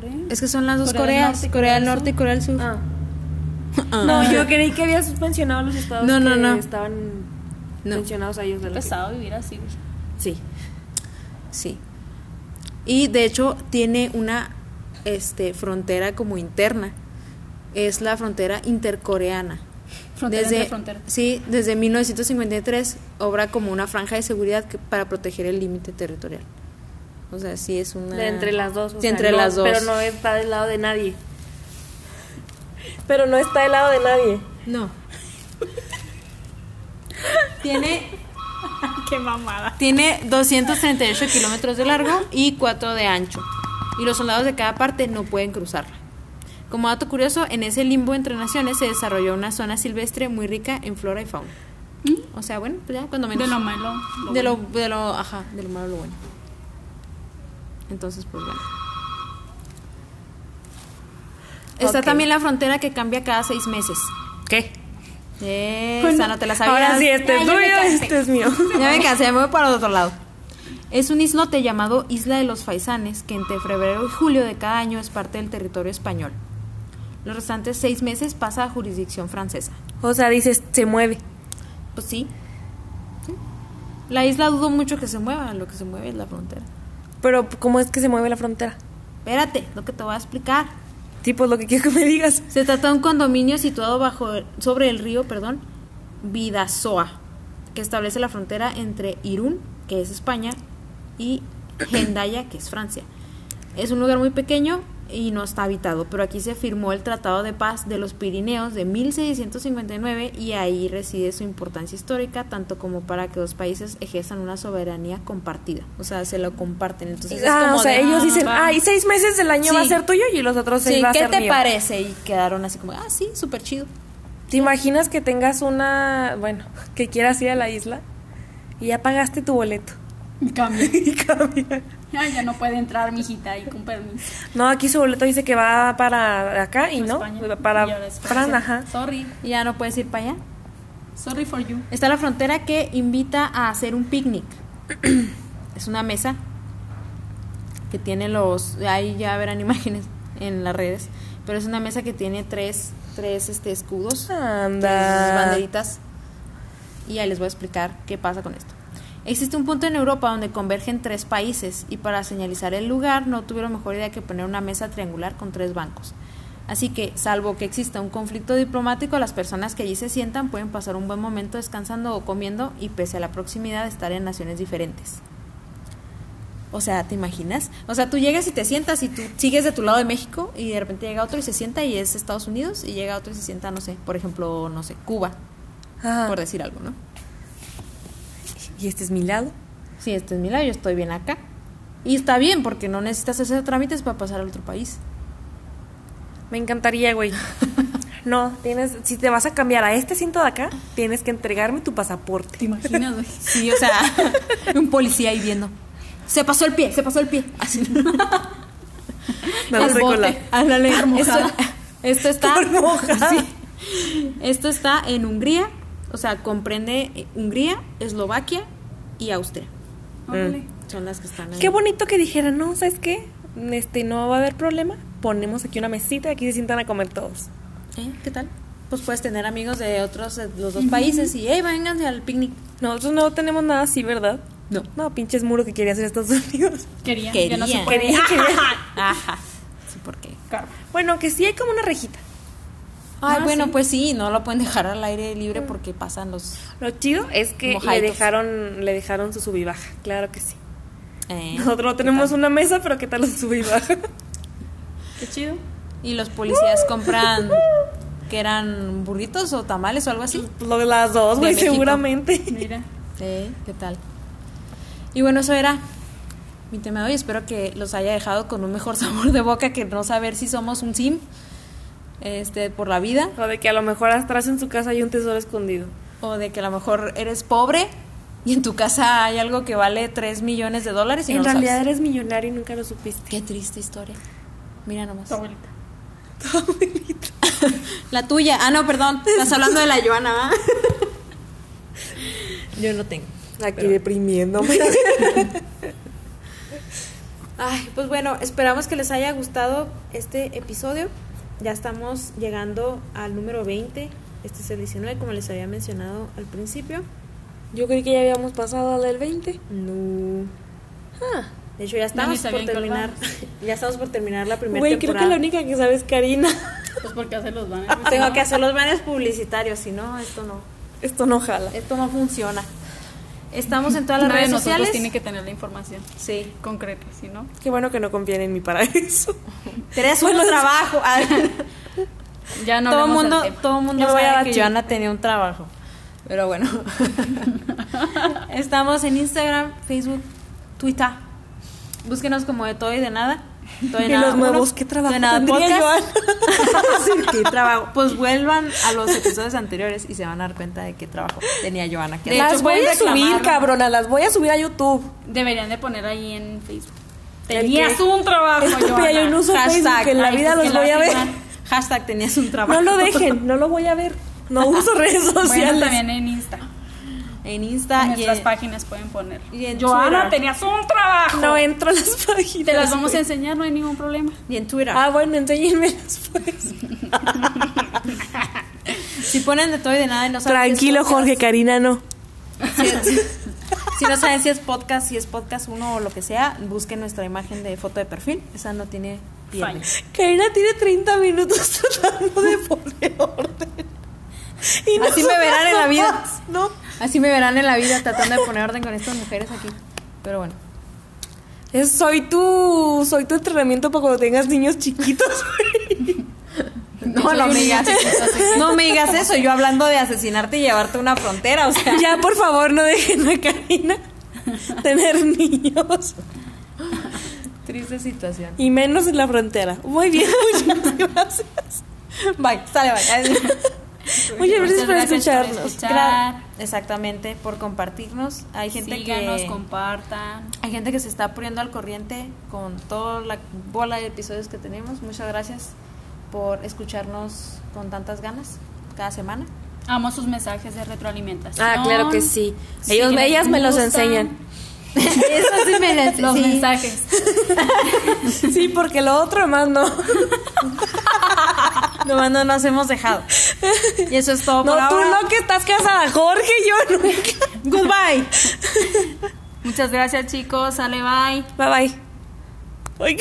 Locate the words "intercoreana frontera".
18.64-20.42